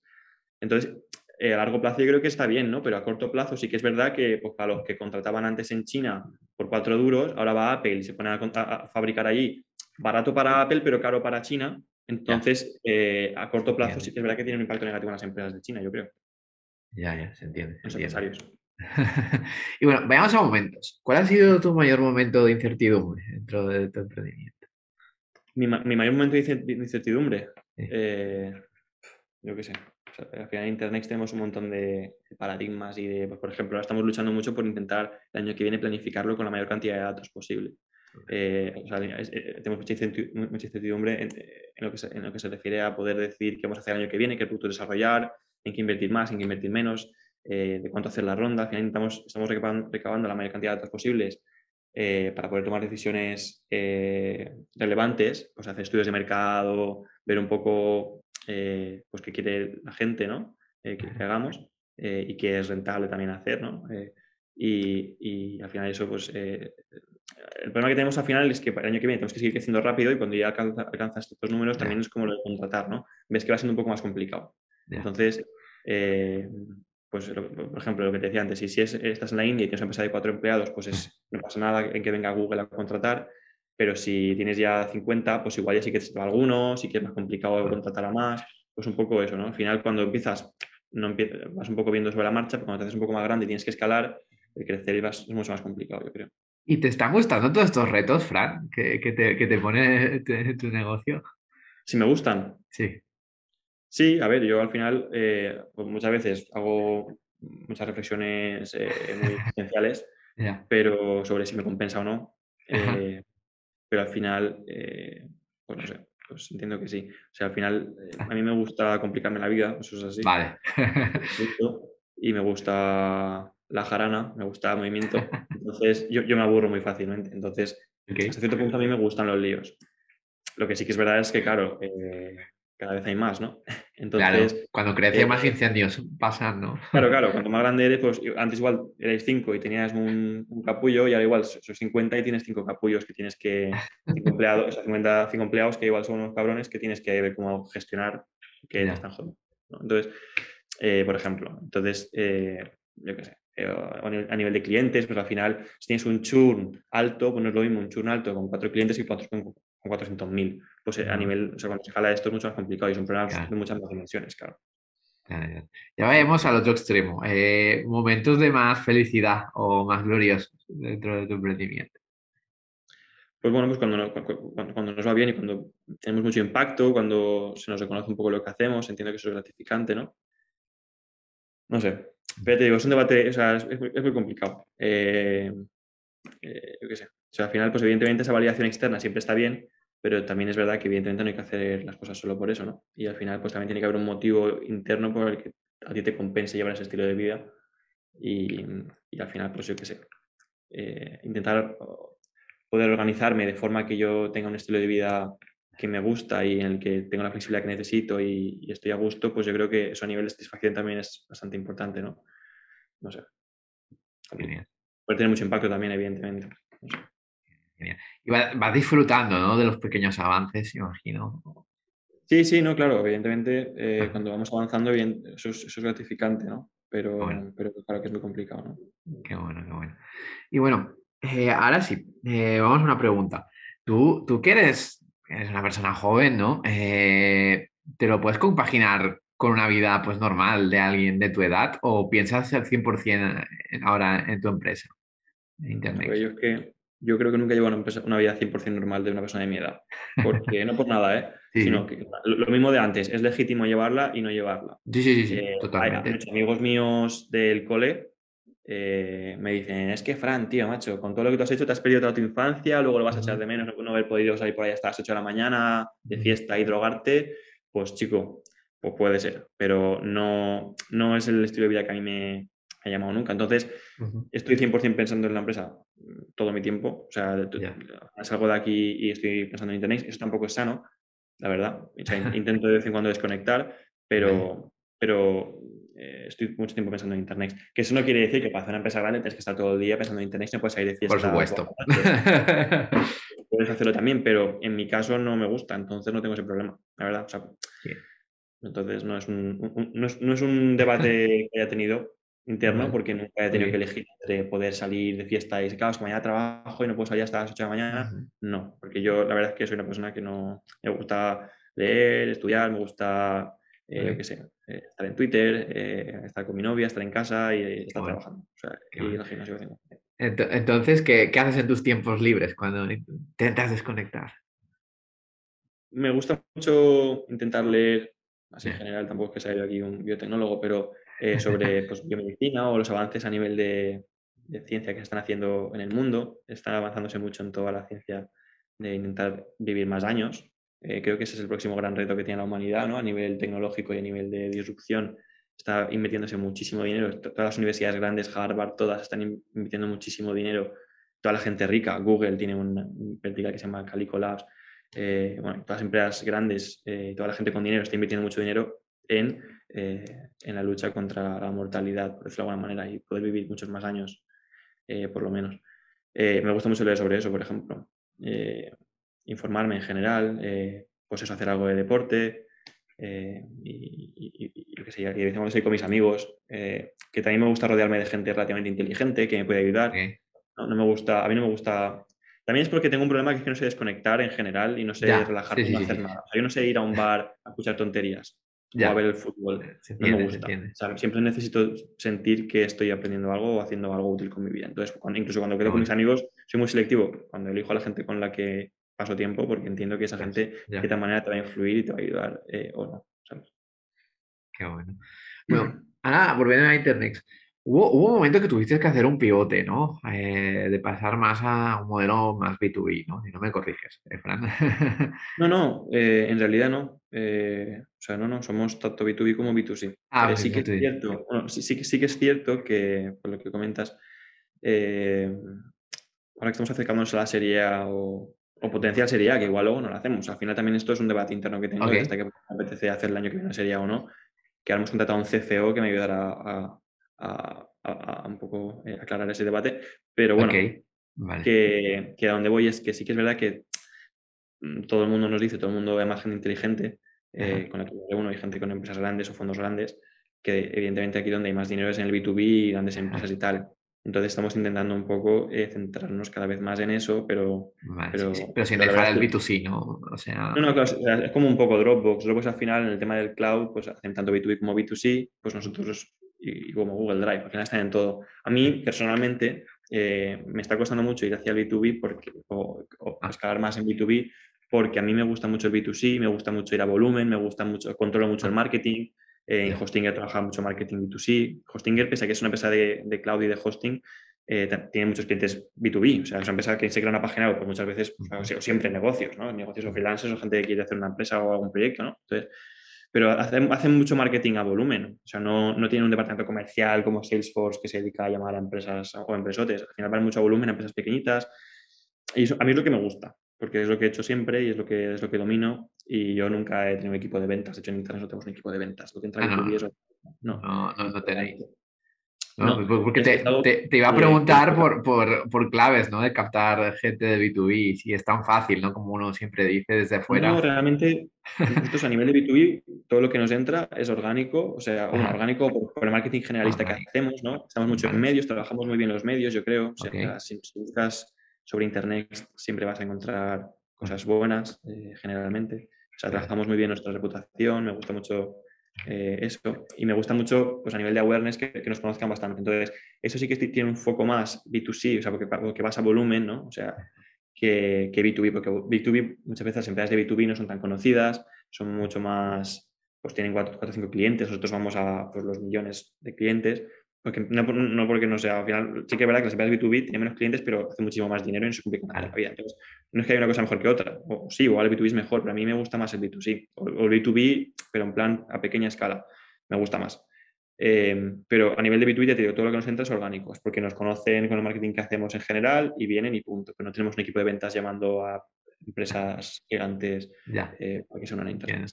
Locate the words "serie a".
427.26-427.86, 429.08-429.38, 433.54-433.80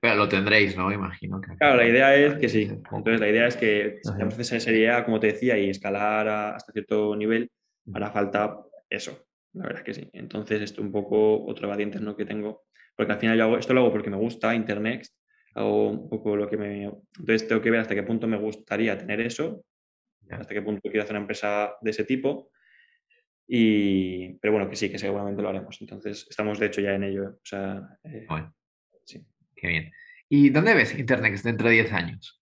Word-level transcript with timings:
Pero 0.00 0.14
lo 0.16 0.28
tendréis, 0.28 0.76
¿no? 0.76 0.92
Imagino 0.92 1.40
que. 1.40 1.56
Claro, 1.56 1.76
la 1.76 1.86
idea 1.88 2.14
es 2.14 2.34
que 2.34 2.48
sí. 2.48 2.62
Entonces, 2.92 3.20
la 3.20 3.28
idea 3.28 3.46
es 3.46 3.56
que 3.56 3.98
si 4.02 4.08
Ajá. 4.08 4.16
queremos 4.18 4.34
hacer 4.34 4.56
esa 4.56 4.64
serie 4.64 4.90
A, 4.90 5.04
como 5.04 5.18
te 5.20 5.28
decía, 5.28 5.58
y 5.58 5.70
escalar 5.70 6.28
a- 6.28 6.54
hasta 6.56 6.72
cierto 6.72 7.14
nivel, 7.16 7.50
hará 7.92 8.10
falta 8.10 8.58
eso. 8.88 9.26
La 9.52 9.64
verdad 9.64 9.80
es 9.80 9.84
que 9.84 9.94
sí. 9.94 10.08
Entonces, 10.12 10.62
esto 10.62 10.80
un 10.82 10.92
poco 10.92 11.44
otro 11.46 11.68
valiente 11.68 11.98
¿no? 12.00 12.16
que 12.16 12.24
tengo. 12.24 12.64
Porque 12.96 13.12
al 13.12 13.18
final 13.18 13.36
yo 13.36 13.44
hago, 13.44 13.58
esto 13.58 13.72
lo 13.74 13.80
hago 13.80 13.92
porque 13.92 14.10
me 14.10 14.16
gusta, 14.16 14.54
Internet, 14.54 15.06
hago 15.54 15.90
un 15.90 16.08
poco 16.08 16.36
lo 16.36 16.48
que 16.48 16.56
me... 16.56 16.84
Entonces, 17.18 17.48
tengo 17.48 17.60
que 17.62 17.70
ver 17.70 17.80
hasta 17.80 17.94
qué 17.94 18.02
punto 18.02 18.26
me 18.28 18.36
gustaría 18.36 18.96
tener 18.96 19.20
eso, 19.20 19.64
hasta 20.30 20.54
qué 20.54 20.62
punto 20.62 20.82
quiero 20.82 21.02
hacer 21.02 21.14
una 21.14 21.22
empresa 21.22 21.72
de 21.80 21.90
ese 21.90 22.04
tipo. 22.04 22.50
Y, 23.52 24.34
pero 24.34 24.52
bueno, 24.52 24.70
que 24.70 24.76
sí, 24.76 24.88
que 24.88 24.98
seguramente 24.98 25.42
lo 25.42 25.48
haremos. 25.48 25.76
Entonces, 25.80 26.24
estamos 26.30 26.60
de 26.60 26.66
hecho 26.66 26.80
ya 26.80 26.94
en 26.94 27.02
ello. 27.02 27.30
O 27.30 27.44
sea, 27.44 27.82
eh, 28.04 28.24
Bueno, 28.28 28.54
sí. 29.04 29.20
qué 29.56 29.66
bien. 29.66 29.92
¿Y 30.28 30.50
dónde 30.50 30.74
ves 30.74 30.96
Internet 30.96 31.40
dentro 31.42 31.68
de 31.68 31.74
10 31.74 31.92
años? 31.92 32.40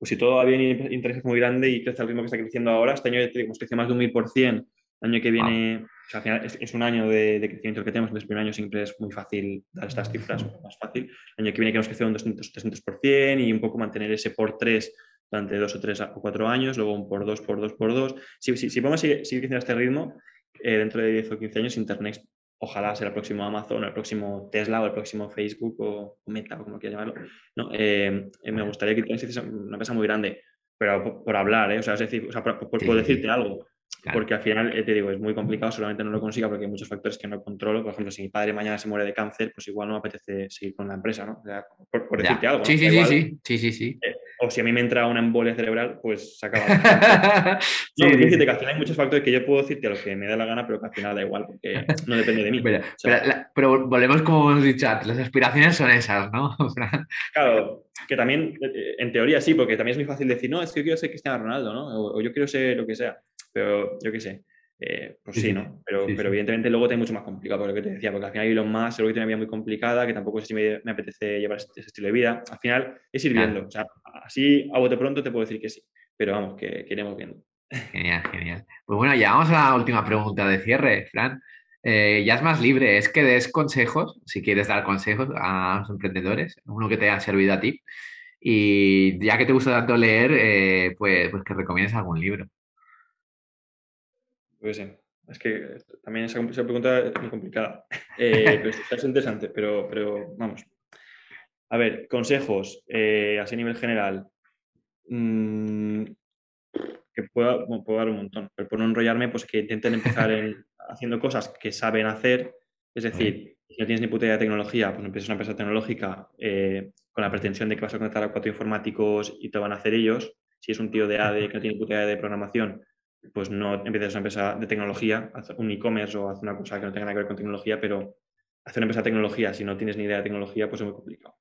pues 0.00 0.08
si 0.08 0.16
todo 0.16 0.36
va 0.36 0.44
bien 0.46 0.62
y 0.62 0.94
interés 0.94 1.18
es 1.18 1.24
muy 1.26 1.38
grande 1.38 1.68
y 1.68 1.84
crece 1.84 2.00
al 2.00 2.08
ritmo 2.08 2.22
que 2.22 2.26
está 2.26 2.38
creciendo 2.38 2.70
ahora, 2.70 2.94
este 2.94 3.10
año 3.10 3.20
hemos 3.20 3.58
crecido 3.58 3.76
más 3.76 3.86
de 3.86 3.92
un 3.92 4.00
1000%, 4.00 4.66
el 5.02 5.10
año 5.10 5.20
que 5.20 5.30
viene, 5.30 5.84
o 5.84 6.10
sea, 6.10 6.18
al 6.18 6.22
final 6.22 6.44
es, 6.46 6.56
es 6.58 6.72
un 6.72 6.82
año 6.82 7.06
de, 7.06 7.38
de 7.38 7.48
crecimiento 7.50 7.84
que 7.84 7.92
tenemos, 7.92 8.08
entonces 8.08 8.24
el 8.24 8.28
primer 8.28 8.44
año 8.44 8.52
siempre 8.54 8.82
es 8.84 8.96
muy 8.98 9.12
fácil 9.12 9.62
dar 9.70 9.88
estas 9.88 10.10
cifras, 10.10 10.42
más 10.62 10.78
fácil, 10.78 11.10
el 11.36 11.44
año 11.44 11.52
que 11.52 11.60
viene 11.60 11.72
queremos 11.72 11.88
crecer 11.88 12.06
un 12.06 12.14
200, 12.14 12.50
300% 12.50 13.46
y 13.46 13.52
un 13.52 13.60
poco 13.60 13.76
mantener 13.76 14.10
ese 14.10 14.30
por 14.30 14.56
3 14.56 14.90
durante 15.30 15.56
dos 15.56 15.74
o 15.74 15.80
tres 15.80 16.00
o 16.00 16.12
cuatro 16.14 16.48
años, 16.48 16.76
luego 16.76 16.92
un 16.92 17.08
por 17.08 17.24
2, 17.24 17.40
por 17.42 17.60
2, 17.60 17.74
por 17.74 17.94
2. 17.94 18.14
Si, 18.38 18.56
si, 18.56 18.70
si 18.70 18.80
podemos 18.80 19.00
seguir, 19.00 19.24
seguir 19.24 19.54
a 19.54 19.58
este 19.58 19.74
ritmo, 19.74 20.16
eh, 20.62 20.78
dentro 20.78 21.00
de 21.00 21.12
10 21.12 21.32
o 21.32 21.38
15 21.38 21.58
años, 21.58 21.76
Internet 21.76 22.20
ojalá 22.62 22.94
sea 22.94 23.06
el 23.06 23.12
próximo 23.12 23.44
Amazon, 23.44 23.82
o 23.82 23.86
el 23.86 23.92
próximo 23.92 24.48
Tesla, 24.52 24.82
o 24.82 24.86
el 24.86 24.92
próximo 24.92 25.30
Facebook, 25.30 25.76
o, 25.80 26.18
o 26.22 26.30
Meta, 26.30 26.60
o 26.60 26.64
como 26.64 26.78
quieras 26.78 27.00
llamarlo. 27.00 27.28
¿no? 27.56 27.70
Eh, 27.72 28.30
eh, 28.42 28.52
me 28.52 28.62
gustaría 28.62 28.94
que 28.94 29.00
Internet 29.00 29.30
sea 29.30 29.42
una 29.42 29.76
empresa 29.76 29.94
muy 29.94 30.06
grande, 30.06 30.42
pero 30.76 31.02
por, 31.02 31.24
por 31.24 31.36
hablar, 31.36 31.72
¿eh? 31.72 31.78
o 31.78 31.82
sea, 31.82 31.94
es 31.94 32.00
decir, 32.00 32.26
o 32.28 32.32
sea, 32.32 32.42
por, 32.42 32.58
por, 32.58 32.80
Sí, 32.80 32.86
por 32.86 32.96
sí, 32.96 33.00
decirte 33.00 33.28
algo. 33.30 33.66
Claro. 34.02 34.18
Porque 34.18 34.32
al 34.32 34.40
final, 34.40 34.74
eh, 34.78 34.82
te 34.82 34.94
digo, 34.94 35.10
es 35.10 35.20
muy 35.20 35.34
complicado, 35.34 35.70
solamente 35.70 36.02
no 36.02 36.10
lo 36.10 36.20
consiga 36.20 36.48
porque 36.48 36.64
hay 36.64 36.70
muchos 36.70 36.88
factores 36.88 37.18
que 37.18 37.28
no 37.28 37.42
controlo. 37.42 37.82
Por 37.82 37.92
ejemplo, 37.92 38.10
si 38.10 38.22
mi 38.22 38.28
padre 38.30 38.54
mañana 38.54 38.78
se 38.78 38.88
muere 38.88 39.04
de 39.04 39.12
cáncer, 39.12 39.52
pues 39.54 39.68
igual 39.68 39.88
no 39.88 39.94
me 39.94 39.98
apetece 39.98 40.48
seguir 40.48 40.74
con 40.74 40.88
la 40.88 40.94
empresa, 40.94 41.26
¿no? 41.26 41.38
O 41.40 41.44
sea, 41.44 41.64
por, 41.90 42.08
por 42.08 42.22
decirte 42.22 42.46
algo. 42.46 42.60
¿no? 42.60 42.64
Sí, 42.64 42.72
Da 42.74 42.78
sí, 42.78 42.86
sí, 42.88 42.92
igual, 42.94 43.06
sí, 43.08 43.38
sí, 43.44 43.58
sí, 43.58 43.72
sí. 43.72 43.98
eh, 44.00 44.14
o 44.42 44.50
si 44.50 44.62
a 44.62 44.64
mí 44.64 44.72
me 44.72 44.80
entra 44.80 45.06
una 45.06 45.20
embolia 45.20 45.54
cerebral, 45.54 45.98
pues 46.02 46.38
se 46.38 46.46
acaba. 46.46 46.64
Sí, 47.94 48.04
No, 48.06 48.08
sí, 48.16 48.30
sí. 48.30 48.38
que 48.38 48.50
al 48.50 48.56
final 48.58 48.72
hay 48.72 48.78
muchos 48.78 48.96
factores 48.96 49.22
que 49.22 49.32
yo 49.32 49.44
puedo 49.44 49.60
decirte 49.60 49.86
a 49.86 49.90
lo 49.90 49.96
que 50.02 50.16
me 50.16 50.26
dé 50.26 50.34
la 50.34 50.46
gana, 50.46 50.66
pero 50.66 50.80
que 50.80 50.86
al 50.86 50.94
final 50.94 51.14
da 51.14 51.20
igual, 51.22 51.44
porque 51.46 51.84
no 52.06 52.16
depende 52.16 52.44
de 52.44 52.50
mí. 52.52 52.62
Pero, 52.62 52.78
O 52.78 52.82
sea, 52.96 53.20
pero 53.20 53.26
la- 53.26 53.50
pero 53.54 53.86
volvemos 53.86 54.22
como 54.22 54.50
hemos 54.52 54.64
dicho 54.64 54.88
antes, 54.88 55.08
las 55.08 55.18
aspiraciones 55.18 55.76
son 55.76 55.90
esas, 55.90 56.32
¿no? 56.32 56.56
Claro, 57.34 57.84
que 58.08 58.16
también, 58.16 58.54
eh, 58.62 58.94
en 58.98 59.12
teoría 59.12 59.42
sí, 59.42 59.52
porque 59.52 59.76
también 59.76 59.92
es 59.92 59.98
muy 59.98 60.06
fácil 60.06 60.26
decir, 60.28 60.48
no, 60.48 60.62
es 60.62 60.72
que 60.72 60.80
yo 60.80 60.84
quiero 60.84 60.96
ser 60.96 61.10
Cristiano 61.10 61.42
Ronaldo, 61.42 61.74
¿no? 61.74 61.86
O, 61.88 62.16
o 62.18 62.20
yo 62.22 62.32
quiero 62.32 62.48
ser 62.48 62.76
lo 62.78 62.86
que 62.86 62.94
sea, 62.96 63.18
pero 63.52 63.98
yo 64.02 64.12
qué 64.12 64.20
sé. 64.20 64.44
Eh, 64.82 65.18
pues 65.22 65.36
Sí, 65.36 65.52
¿no? 65.52 65.82
Pero, 65.84 66.06
sí, 66.06 66.14
pero 66.14 66.28
sí. 66.28 66.28
evidentemente 66.28 66.70
luego 66.70 66.88
te 66.88 66.96
mucho 66.96 67.12
más 67.12 67.22
complicado, 67.22 67.60
por 67.60 67.68
lo 67.68 67.74
que 67.74 67.82
te 67.82 67.90
decía, 67.90 68.10
porque 68.10 68.26
al 68.26 68.32
final 68.32 68.46
Elon 68.46 68.72
Musk 68.72 68.92
seguro 68.92 69.08
que 69.08 69.14
tiene 69.14 69.24
una 69.24 69.26
vida 69.26 69.36
muy 69.36 69.46
complicada, 69.46 70.06
que 70.06 70.14
tampoco 70.14 70.40
sé 70.40 70.46
si 70.46 70.54
me, 70.54 70.80
me 70.84 70.92
apetece 70.92 71.38
llevar 71.38 71.58
ese, 71.58 71.68
ese 71.76 71.88
estilo 71.88 72.06
de 72.06 72.12
vida. 72.12 72.42
Al 72.50 72.58
final 72.58 72.98
es 73.12 73.24
ir 73.24 73.34
viendo, 73.34 73.66
o 73.66 73.70
sea, 73.70 73.84
así 74.24 74.70
a 74.72 74.78
bote 74.78 74.96
pronto 74.96 75.22
te 75.22 75.30
puedo 75.30 75.44
decir 75.44 75.60
que 75.60 75.68
sí, 75.68 75.82
pero 76.16 76.32
vamos, 76.32 76.54
que, 76.58 76.84
que 76.86 76.94
iremos 76.94 77.16
viendo. 77.16 77.42
Genial, 77.92 78.22
genial. 78.30 78.64
Pues 78.84 78.96
bueno, 78.96 79.14
ya 79.14 79.32
vamos 79.32 79.50
a 79.50 79.70
la 79.70 79.74
última 79.74 80.04
pregunta 80.04 80.48
de 80.48 80.58
cierre, 80.58 81.06
Fran. 81.06 81.40
Eh, 81.82 82.24
ya 82.26 82.34
es 82.34 82.42
más 82.42 82.60
libre, 82.60 82.98
es 82.98 83.08
que 83.08 83.22
des 83.22 83.50
consejos, 83.50 84.20
si 84.26 84.42
quieres 84.42 84.68
dar 84.68 84.84
consejos 84.84 85.28
a 85.34 85.78
los 85.80 85.90
emprendedores, 85.90 86.56
uno 86.66 86.88
que 86.88 86.96
te 86.96 87.08
haya 87.08 87.20
servido 87.20 87.54
a 87.54 87.60
ti. 87.60 87.80
Y 88.40 89.22
ya 89.24 89.38
que 89.38 89.46
te 89.46 89.52
gusta 89.52 89.70
tanto 89.72 89.96
leer, 89.96 90.32
eh, 90.32 90.94
pues, 90.98 91.28
pues 91.30 91.42
que 91.44 91.54
recomiendes 91.54 91.94
algún 91.94 92.18
libro. 92.18 92.46
Pues 94.60 94.76
sí, 94.76 94.86
es 95.28 95.38
que 95.38 95.76
también 96.02 96.26
esa, 96.26 96.40
esa 96.40 96.64
pregunta 96.64 96.98
es 97.00 97.12
muy 97.20 97.30
complicada. 97.30 97.86
Eh, 98.18 98.44
pero 98.58 98.70
es, 98.70 98.80
es 98.90 99.04
interesante, 99.04 99.48
pero, 99.48 99.88
pero 99.88 100.34
vamos. 100.36 100.64
A 101.70 101.76
ver, 101.78 102.06
consejos, 102.08 102.82
eh, 102.88 103.38
así 103.40 103.54
a 103.54 103.58
nivel 103.58 103.76
general. 103.76 104.26
Mm, 105.08 106.04
que 107.12 107.22
puedo, 107.32 107.66
bueno, 107.66 107.84
puedo 107.84 107.98
dar 107.98 108.08
un 108.08 108.16
montón, 108.16 108.50
pero 108.54 108.68
por 108.68 108.78
no 108.78 108.84
enrollarme, 108.84 109.28
pues 109.28 109.44
que 109.44 109.60
intenten 109.60 109.94
empezar 109.94 110.30
en- 110.30 110.64
haciendo 110.88 111.18
cosas 111.18 111.52
que 111.60 111.72
saben 111.72 112.06
hacer. 112.06 112.54
Es 112.94 113.04
decir, 113.04 113.56
si 113.68 113.76
no 113.80 113.86
tienes 113.86 114.00
ni 114.00 114.08
puta 114.08 114.26
idea 114.26 114.34
de 114.34 114.40
tecnología, 114.40 114.92
pues 114.92 115.06
empiezas 115.06 115.28
una 115.28 115.34
empresa 115.34 115.56
tecnológica 115.56 116.28
eh, 116.38 116.90
con 117.12 117.22
la 117.22 117.30
pretensión 117.30 117.68
de 117.68 117.76
que 117.76 117.82
vas 117.82 117.94
a 117.94 117.98
conectar 117.98 118.22
a 118.22 118.32
cuatro 118.32 118.50
informáticos 118.50 119.36
y 119.40 119.48
te 119.50 119.58
van 119.58 119.72
a 119.72 119.76
hacer 119.76 119.94
ellos. 119.94 120.32
Si 120.58 120.72
es 120.72 120.78
un 120.80 120.90
tío 120.90 121.06
de 121.06 121.18
ADE 121.18 121.48
que 121.48 121.54
no 121.54 121.60
tiene 121.60 121.74
ni 121.74 121.80
puta 121.80 121.94
idea 121.94 122.06
de 122.06 122.16
programación, 122.16 122.82
pues 123.32 123.50
no 123.50 123.74
empieces 123.86 124.12
una 124.14 124.18
empresa 124.20 124.54
de 124.54 124.66
tecnología, 124.66 125.30
haz 125.34 125.50
un 125.56 125.70
e-commerce 125.70 126.16
o 126.16 126.28
haz 126.30 126.42
una 126.42 126.56
cosa 126.56 126.80
que 126.80 126.86
no 126.86 126.92
tenga 126.92 127.04
nada 127.06 127.12
que 127.14 127.18
ver 127.18 127.26
con 127.26 127.36
tecnología, 127.36 127.80
pero 127.80 128.16
hacer 128.64 128.80
una 128.80 128.84
empresa 128.86 129.00
de 129.00 129.04
tecnología, 129.04 129.52
si 129.54 129.64
no 129.64 129.76
tienes 129.76 129.96
ni 129.96 130.04
idea 130.04 130.18
de 130.18 130.22
tecnología, 130.22 130.68
pues 130.68 130.80
es 130.80 130.86
muy 130.86 130.94
complicado. 130.94 131.36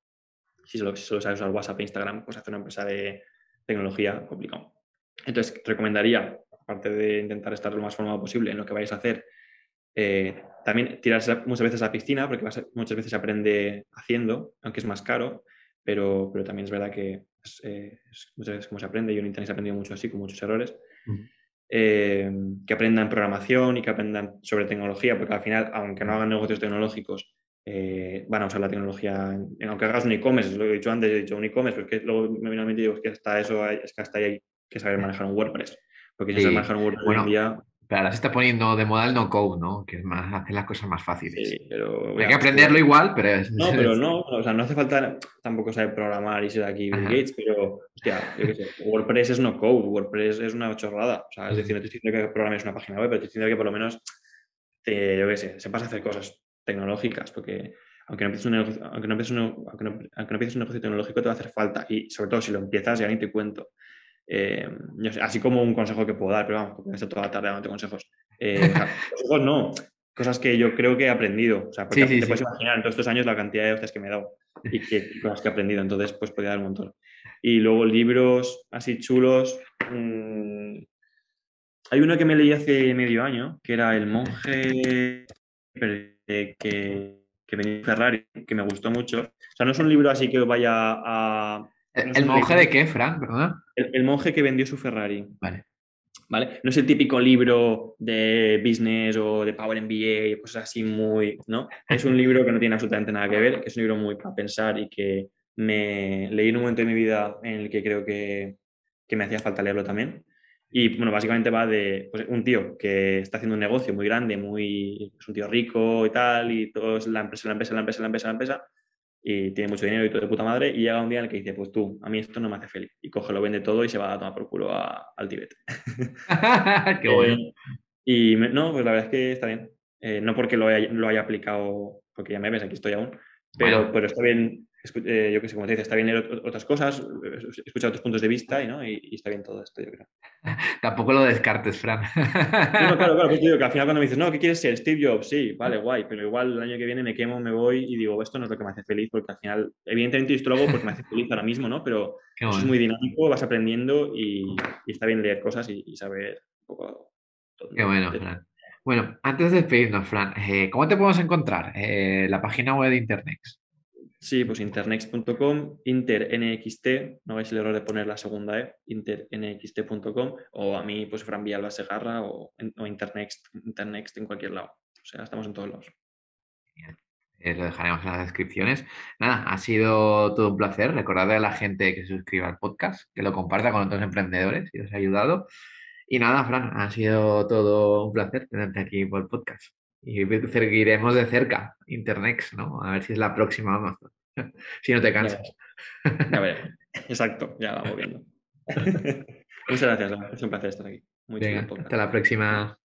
Si 0.65 0.77
solo, 0.77 0.95
si 0.95 1.03
solo 1.03 1.21
sabes 1.21 1.39
usar 1.39 1.51
WhatsApp 1.51 1.79
e 1.79 1.83
Instagram, 1.83 2.25
pues 2.25 2.37
hacer 2.37 2.51
una 2.51 2.57
empresa 2.59 2.85
de 2.85 3.23
tecnología, 3.65 4.25
complicado. 4.27 4.73
Entonces, 5.25 5.61
recomendaría, 5.65 6.39
aparte 6.61 6.89
de 6.89 7.19
intentar 7.19 7.53
estar 7.53 7.73
lo 7.73 7.81
más 7.81 7.95
formado 7.95 8.19
posible 8.19 8.51
en 8.51 8.57
lo 8.57 8.65
que 8.65 8.73
vais 8.73 8.91
a 8.91 8.95
hacer, 8.95 9.25
eh, 9.95 10.43
también 10.63 11.01
tirarse 11.01 11.35
muchas 11.45 11.63
veces 11.63 11.81
a 11.81 11.85
la 11.85 11.91
piscina, 11.91 12.27
porque 12.27 12.43
vas 12.43 12.57
a- 12.57 12.65
muchas 12.73 12.95
veces 12.97 13.09
se 13.09 13.15
aprende 13.15 13.85
haciendo, 13.93 14.53
aunque 14.61 14.79
es 14.79 14.85
más 14.85 15.01
caro, 15.01 15.43
pero, 15.83 16.29
pero 16.31 16.43
también 16.45 16.65
es 16.65 16.71
verdad 16.71 16.91
que 16.91 17.23
es, 17.43 17.61
eh, 17.63 17.99
es 18.11 18.31
muchas 18.35 18.55
veces 18.55 18.67
como 18.67 18.79
se 18.79 18.85
aprende. 18.85 19.13
Yo 19.13 19.21
en 19.21 19.27
Internet 19.27 19.49
he 19.49 19.53
aprendido 19.53 19.75
mucho 19.75 19.93
así, 19.93 20.09
con 20.09 20.19
muchos 20.19 20.41
errores. 20.43 20.75
Ujú. 21.07 21.23
Eh, 21.71 22.31
que 22.65 22.73
aprendan 22.73 23.09
programación 23.09 23.77
y 23.77 23.83
que 23.83 23.91
aprendan 23.91 24.39
sobre 24.41 24.65
tecnología, 24.65 25.17
porque 25.19 25.35
al 25.35 25.41
final, 25.41 25.69
aunque 25.73 26.03
no 26.03 26.13
hagan 26.13 26.29
negocios 26.29 26.59
tecnológicos, 26.59 27.31
eh, 27.63 28.25
van 28.27 28.41
a 28.41 28.45
usar 28.47 28.59
la 28.61 28.69
tecnología, 28.69 29.37
aunque 29.67 29.85
hagas 29.85 30.05
un 30.05 30.13
e-commerce, 30.13 30.57
lo 30.57 30.65
he 30.65 30.73
dicho 30.73 30.89
antes, 30.89 31.11
he 31.11 31.21
dicho 31.21 31.37
un 31.37 31.43
e-commerce, 31.43 31.75
pero 31.75 31.87
es 31.87 31.99
que 31.99 32.05
luego 32.05 32.33
me 32.41 32.49
vino 32.49 32.63
a 32.63 32.65
mente 32.65 32.81
y 32.81 32.85
digo, 32.85 32.95
es 32.95 33.01
que 33.01 33.09
hasta 33.09 33.39
eso 33.39 33.63
hay, 33.63 33.79
es 33.83 33.93
que 33.93 34.01
hasta 34.01 34.17
ahí 34.17 34.23
hay 34.23 34.41
que 34.67 34.79
saber 34.79 34.97
manejar 34.97 35.27
un 35.27 35.33
WordPress, 35.33 35.77
Porque 36.17 36.33
si 36.33 36.37
no 36.37 36.41
sabes 36.41 36.55
manejar 36.55 36.75
un 36.77 36.83
WordPress 36.83 37.07
hoy 37.07 37.15
en 37.15 37.25
día... 37.25 37.59
Pero 37.89 38.01
ahora 38.01 38.11
se 38.11 38.17
está 38.17 38.31
poniendo 38.31 38.75
de 38.75 38.85
moda 38.85 39.07
el 39.07 39.15
no 39.15 39.31
code, 39.31 39.59
¿no? 39.59 39.83
Que 39.83 39.97
es 39.97 40.03
más, 40.03 40.31
hace 40.31 40.53
las 40.53 40.65
cosas 40.65 40.87
más 40.87 41.03
fáciles. 41.03 41.49
Sí, 41.49 41.57
pero... 41.67 42.15
Hay 42.19 42.27
que 42.27 42.35
aprenderlo 42.35 42.77
igual, 42.77 43.13
pero 43.15 43.29
es... 43.29 43.51
No, 43.51 43.71
pero 43.71 43.95
no, 43.95 44.19
o 44.29 44.43
sea, 44.43 44.53
no 44.53 44.61
hace 44.61 44.75
falta 44.75 45.17
tampoco 45.41 45.73
saber 45.73 45.95
programar 45.95 46.43
y 46.43 46.51
ser 46.51 46.65
aquí 46.65 46.91
Bill 46.91 47.05
Gates, 47.05 47.33
pero, 47.35 47.79
hostia, 47.95 48.35
yo 48.37 48.45
qué 48.45 48.53
sé, 48.53 48.67
WordPress 48.85 49.31
es 49.31 49.39
no 49.39 49.57
code, 49.57 49.87
WordPress 49.87 50.39
es 50.39 50.53
una 50.53 50.75
chorrada. 50.75 51.25
O 51.27 51.31
sea, 51.31 51.49
es 51.49 51.57
decir, 51.57 51.73
no 51.73 51.81
te 51.81 51.87
estoy 51.87 51.99
diciendo 51.99 52.27
que 52.27 52.31
programes 52.31 52.61
una 52.61 52.75
página 52.75 52.99
web, 52.99 53.09
pero 53.09 53.21
te 53.21 53.25
estoy 53.25 53.39
diciendo 53.39 53.51
que 53.51 53.57
por 53.57 53.65
lo 53.65 53.71
menos, 53.71 53.99
te, 54.83 55.17
yo 55.17 55.27
qué 55.27 55.37
sé, 55.37 55.59
sepas 55.59 55.81
hacer 55.81 56.03
cosas 56.03 56.39
tecnológicas, 56.63 57.31
porque 57.31 57.73
aunque 58.05 58.23
no, 58.23 58.27
empieces 58.27 58.45
un 58.45 58.51
negocio, 58.51 58.85
aunque, 58.85 59.07
no 59.07 59.13
empieces 59.15 59.31
un, 59.31 59.65
aunque, 59.67 59.83
no, 59.83 59.89
aunque 59.89 60.31
no 60.31 60.35
empieces 60.35 60.55
un 60.55 60.59
negocio 60.59 60.79
tecnológico, 60.79 61.21
te 61.23 61.27
va 61.27 61.31
a 61.31 61.35
hacer 61.35 61.49
falta. 61.49 61.87
Y 61.89 62.07
sobre 62.11 62.29
todo 62.29 62.39
si 62.39 62.51
lo 62.51 62.59
empiezas, 62.59 62.99
ya 62.99 63.07
ni 63.07 63.17
te 63.17 63.31
cuento. 63.31 63.69
Eh, 64.31 64.69
así 65.21 65.39
como 65.39 65.63
un 65.63 65.73
consejo 65.73 66.05
que 66.05 66.13
puedo 66.13 66.31
dar, 66.31 66.45
pero 66.45 66.59
vamos, 66.59 66.75
porque 66.75 67.07
toda 67.07 67.23
la 67.23 67.31
tarde 67.31 67.49
dando 67.49 67.67
consejos. 67.67 68.07
Eh, 68.39 68.59
consejos 69.09 69.41
no, 69.41 69.73
cosas 70.13 70.37
que 70.37 70.55
yo 70.55 70.75
creo 70.75 70.95
que 70.95 71.05
he 71.05 71.09
aprendido. 71.09 71.67
O 71.69 71.73
sea, 71.73 71.87
porque 71.87 72.05
te 72.05 72.27
puedes 72.27 72.41
imaginar 72.41 72.75
en 72.75 72.83
todos 72.83 72.93
estos 72.93 73.07
años 73.07 73.25
la 73.25 73.35
cantidad 73.35 73.63
de 73.63 73.73
hostias 73.73 73.91
que 73.91 73.99
me 73.99 74.07
he 74.07 74.11
dado 74.11 74.35
y, 74.63 74.79
que, 74.81 75.19
cosas 75.19 75.41
que 75.41 75.47
he 75.47 75.51
aprendido. 75.51 75.81
Entonces, 75.81 76.13
pues 76.13 76.29
podría 76.29 76.51
dar 76.51 76.59
un 76.59 76.65
montón. 76.65 76.93
Y 77.41 77.59
luego 77.59 77.85
libros 77.85 78.67
así 78.69 78.99
chulos. 78.99 79.59
Mmm, 79.89 80.77
hay 81.91 82.01
uno 82.01 82.15
que 82.15 82.25
me 82.25 82.35
leí 82.35 82.53
hace 82.53 82.93
medio 82.93 83.23
año, 83.23 83.59
que 83.63 83.73
era 83.73 83.97
El 83.97 84.05
monje 84.05 85.25
que, 85.73 86.55
que 86.59 87.55
venía 87.55 87.83
Ferrari, 87.83 88.27
que 88.45 88.53
me 88.53 88.61
gustó 88.61 88.91
mucho. 88.91 89.21
O 89.21 89.55
sea, 89.55 89.65
no 89.65 89.71
es 89.71 89.79
un 89.79 89.89
libro 89.89 90.11
así 90.11 90.29
que 90.29 90.37
vaya 90.39 90.71
a 90.71 91.67
¿El, 91.93 92.25
monje 92.25 92.55
de 92.55 92.69
qué, 92.69 92.85
Frank? 92.85 93.23
El, 93.75 94.03
monje 94.03 94.33
que 94.33 94.41
vendió 94.41 94.65
su 94.65 94.77
Ferrari. 94.77 95.25
Vale. 95.41 95.65
¿Vale? 96.29 96.59
No 96.63 96.69
es 96.69 96.77
el 96.77 96.85
típico 96.85 97.19
libro 97.19 97.95
de 97.97 98.61
business 98.63 99.17
o 99.17 99.43
de 99.43 99.53
Power 99.53 99.81
MBA, 99.81 100.39
cosas 100.41 100.63
así 100.63 100.83
muy, 100.83 101.39
¿no? 101.47 101.67
Es 101.87 102.05
un 102.05 102.15
libro 102.15 102.45
que 102.45 102.51
no 102.51 102.59
tiene 102.59 102.75
absolutamente 102.75 103.11
nada 103.11 103.27
que 103.27 103.39
ver, 103.39 103.61
que 103.61 103.69
es 103.69 103.77
un 103.77 103.83
libro 103.83 103.95
muy 103.95 104.15
para 104.15 104.35
pensar 104.35 104.77
y 104.77 104.89
que 104.89 105.27
me 105.55 106.29
leí 106.31 106.49
en 106.49 106.57
un 106.57 106.61
momento 106.61 106.81
de 106.81 106.87
mi 106.87 106.93
vida 106.93 107.37
en 107.41 107.61
el 107.61 107.69
que 107.69 107.83
creo 107.83 108.05
que, 108.05 108.57
que 109.07 109.15
me 109.15 109.23
hacía 109.23 109.39
falta 109.39 109.63
leerlo 109.63 109.83
también. 109.83 110.23
Y 110.71 110.97
bueno, 110.97 111.11
básicamente 111.11 111.49
va 111.49 111.65
de 111.65 112.09
pues, 112.11 112.25
un 112.29 112.43
tío 112.43 112.77
que 112.77 113.19
está 113.19 113.37
haciendo 113.37 113.55
un 113.55 113.59
negocio 113.59 113.93
muy 113.93 114.05
grande, 114.05 114.37
muy, 114.37 115.11
es 115.19 115.27
un 115.27 115.33
tío 115.33 115.47
rico 115.47 116.05
y 116.05 116.11
tal, 116.11 116.51
y 116.51 116.71
todo 116.71 116.97
es 116.97 117.07
la 117.07 117.21
empresa, 117.21 117.47
la 117.47 117.53
empresa, 117.53 117.73
la 117.73 117.79
empresa, 117.79 118.01
la 118.01 118.05
empresa, 118.05 118.27
la 118.27 118.31
empresa, 118.33 118.63
y 119.21 119.51
tiene 119.51 119.69
mucho 119.69 119.85
dinero 119.85 120.05
y 120.05 120.09
todo 120.09 120.21
de 120.21 120.27
puta 120.27 120.43
madre, 120.43 120.69
y 120.69 120.81
llega 120.81 121.01
un 121.01 121.09
día 121.09 121.19
en 121.19 121.25
el 121.25 121.31
que 121.31 121.37
dice, 121.37 121.53
pues 121.53 121.71
tú, 121.71 121.99
a 122.01 122.09
mí 122.09 122.19
esto 122.19 122.39
no 122.39 122.49
me 122.49 122.55
hace 122.55 122.67
feliz. 122.67 122.91
Y 123.01 123.09
coge, 123.09 123.33
lo 123.33 123.41
vende 123.41 123.61
todo 123.61 123.83
y 123.83 123.89
se 123.89 123.97
va 123.97 124.13
a 124.13 124.19
tomar 124.19 124.33
por 124.33 124.49
culo 124.49 124.71
al 124.71 125.27
Tíbet. 125.27 125.53
Qué 127.01 127.09
bueno. 127.09 127.35
Eh, 127.35 127.53
y 128.05 128.35
no, 128.35 128.71
pues 128.71 128.85
la 128.85 128.91
verdad 128.91 129.05
es 129.05 129.11
que 129.11 129.31
está 129.33 129.47
bien. 129.47 129.69
Eh, 130.01 130.21
no 130.21 130.33
porque 130.33 130.57
lo 130.57 130.67
haya, 130.67 130.87
lo 130.91 131.07
haya, 131.07 131.21
aplicado, 131.21 132.01
porque 132.15 132.33
ya 132.33 132.39
me 132.39 132.49
ves, 132.49 132.63
aquí 132.63 132.73
estoy 132.73 132.93
aún, 132.93 133.11
pero, 133.57 133.91
pero 133.91 134.07
está 134.07 134.21
bien 134.21 134.69
eh, 135.05 135.31
yo 135.33 135.41
qué 135.41 135.49
sé, 135.49 135.55
como 135.55 135.67
te 135.67 135.73
dice, 135.73 135.81
está 135.81 135.95
bien 135.95 136.07
leer 136.07 136.41
otras 136.45 136.63
cosas, 136.63 137.05
escuchar 137.65 137.89
otros 137.89 138.01
puntos 138.01 138.21
de 138.21 138.29
vista 138.29 138.63
y, 138.63 138.67
¿no? 138.67 138.85
y, 138.85 139.13
está 139.13 139.29
bien 139.29 139.43
todo 139.43 139.61
esto, 139.61 139.81
yo 139.81 139.91
creo. 139.91 140.07
Tampoco 140.81 141.11
lo 141.11 141.23
descartes, 141.23 141.77
Fran. 141.79 142.01
No, 142.01 142.97
claro, 142.97 143.15
claro, 143.15 143.27
pues 143.27 143.41
digo 143.41 143.57
que 143.57 143.63
al 143.65 143.71
final 143.71 143.87
cuando 143.87 143.99
me 143.99 144.05
dices, 144.05 144.17
no, 144.17 144.31
¿qué 144.31 144.39
quieres 144.39 144.61
ser? 144.61 144.77
Steve 144.77 145.05
Jobs, 145.05 145.27
sí, 145.27 145.51
vale, 145.53 145.77
guay, 145.77 146.05
pero 146.07 146.25
igual 146.25 146.53
el 146.53 146.61
año 146.61 146.77
que 146.77 146.85
viene 146.85 147.03
me 147.03 147.13
quemo, 147.13 147.41
me 147.41 147.51
voy 147.51 147.83
y 147.83 147.97
digo, 147.97 148.21
esto 148.23 148.39
no 148.39 148.45
es 148.45 148.51
lo 148.51 148.57
que 148.57 148.63
me 148.63 148.71
hace 148.71 148.83
feliz, 148.83 149.09
porque 149.11 149.33
al 149.33 149.37
final, 149.39 149.73
evidentemente 149.85 150.33
esto 150.33 150.49
lo 150.49 150.55
hago 150.55 150.67
porque 150.67 150.85
me 150.85 150.93
hace 150.93 151.03
feliz 151.03 151.27
ahora 151.29 151.43
mismo, 151.43 151.67
¿no? 151.67 151.83
Pero 151.83 152.17
es 152.39 152.65
muy 152.65 152.77
dinámico, 152.77 153.27
vas 153.27 153.43
aprendiendo 153.43 154.13
y, 154.15 154.55
está 154.87 155.05
bien 155.05 155.21
leer 155.21 155.41
cosas 155.41 155.69
y, 155.69 155.95
saber 155.97 156.41
un 156.61 156.77
poco 156.77 157.11
todo. 157.57 157.69
Qué 157.75 157.83
bueno, 157.83 158.11
Fran. 158.13 158.48
Bueno, 158.89 159.19
antes 159.21 159.51
de 159.51 159.57
despedirnos, 159.57 160.07
Fran, 160.07 160.33
eh, 160.35 160.67
¿cómo 160.71 160.87
te 160.87 160.97
podemos 160.97 161.19
encontrar? 161.19 161.73
Eh, 161.75 162.25
la 162.27 162.41
página 162.41 162.73
web 162.73 162.89
de 162.89 162.97
Internet. 162.97 163.37
Sí, 164.19 164.43
pues 164.45 164.59
internext.com, 164.61 165.77
internxt, 165.85 166.87
no 167.23 167.35
hagáis 167.35 167.51
el 167.51 167.59
error 167.59 167.75
de 167.75 167.81
poner 167.81 168.07
la 168.07 168.17
segunda 168.17 168.59
E, 168.59 168.77
internxt.com, 168.87 170.35
o 170.53 170.75
a 170.75 170.83
mí, 170.83 171.05
pues 171.05 171.23
Fran 171.23 171.43
Villalba 171.43 171.69
Segarra 171.69 172.23
o, 172.23 172.51
o 172.77 172.87
internext, 172.87 173.45
internext 173.63 174.17
en 174.17 174.25
cualquier 174.25 174.53
lado. 174.53 174.69
O 174.69 175.05
sea, 175.05 175.23
estamos 175.23 175.45
en 175.45 175.53
todos 175.53 175.69
lados. 175.69 175.85
Eh, 177.37 177.53
lo 177.53 177.65
dejaremos 177.65 178.03
en 178.03 178.11
las 178.11 178.25
descripciones. 178.25 178.85
Nada, 179.19 179.43
ha 179.43 179.57
sido 179.59 180.33
todo 180.33 180.49
un 180.49 180.57
placer. 180.57 180.95
Recordad 180.95 181.29
a 181.31 181.39
la 181.39 181.51
gente 181.51 181.93
que 181.93 182.07
se 182.07 182.15
suscriba 182.15 182.47
al 182.47 182.57
podcast, 182.57 183.03
que 183.13 183.21
lo 183.21 183.33
comparta 183.33 183.71
con 183.71 183.83
otros 183.83 184.01
emprendedores 184.01 184.71
si 184.71 184.79
os 184.79 184.91
ha 184.91 184.97
ayudado. 184.97 185.45
Y 186.11 186.17
nada, 186.17 186.43
Fran, 186.43 186.71
ha 186.73 186.89
sido 186.89 187.45
todo 187.45 188.05
un 188.05 188.13
placer 188.13 188.47
tenerte 188.49 188.79
aquí 188.79 189.05
por 189.05 189.21
el 189.21 189.27
podcast. 189.27 189.63
Y 190.01 190.25
seguiremos 190.25 191.13
de 191.13 191.25
cerca 191.27 191.75
Internex, 191.85 192.55
¿no? 192.55 192.81
A 192.81 192.93
ver 192.93 193.03
si 193.03 193.13
es 193.13 193.19
la 193.19 193.35
próxima 193.35 193.75
Amazon. 193.75 194.11
si 194.81 194.93
no 194.93 195.01
te 195.01 195.13
cansas. 195.13 195.53
Ya, 196.31 196.39
ver, 196.39 196.77
Exacto, 196.93 197.55
ya 197.59 197.75
vamos 197.75 197.95
viendo. 197.95 198.23
Muchas 199.69 199.99
gracias, 199.99 200.33
es 200.33 200.41
un 200.41 200.49
placer 200.49 200.69
estar 200.69 200.87
aquí. 200.87 201.03
hasta 201.77 201.97
la 201.97 202.09
próxima. 202.09 202.78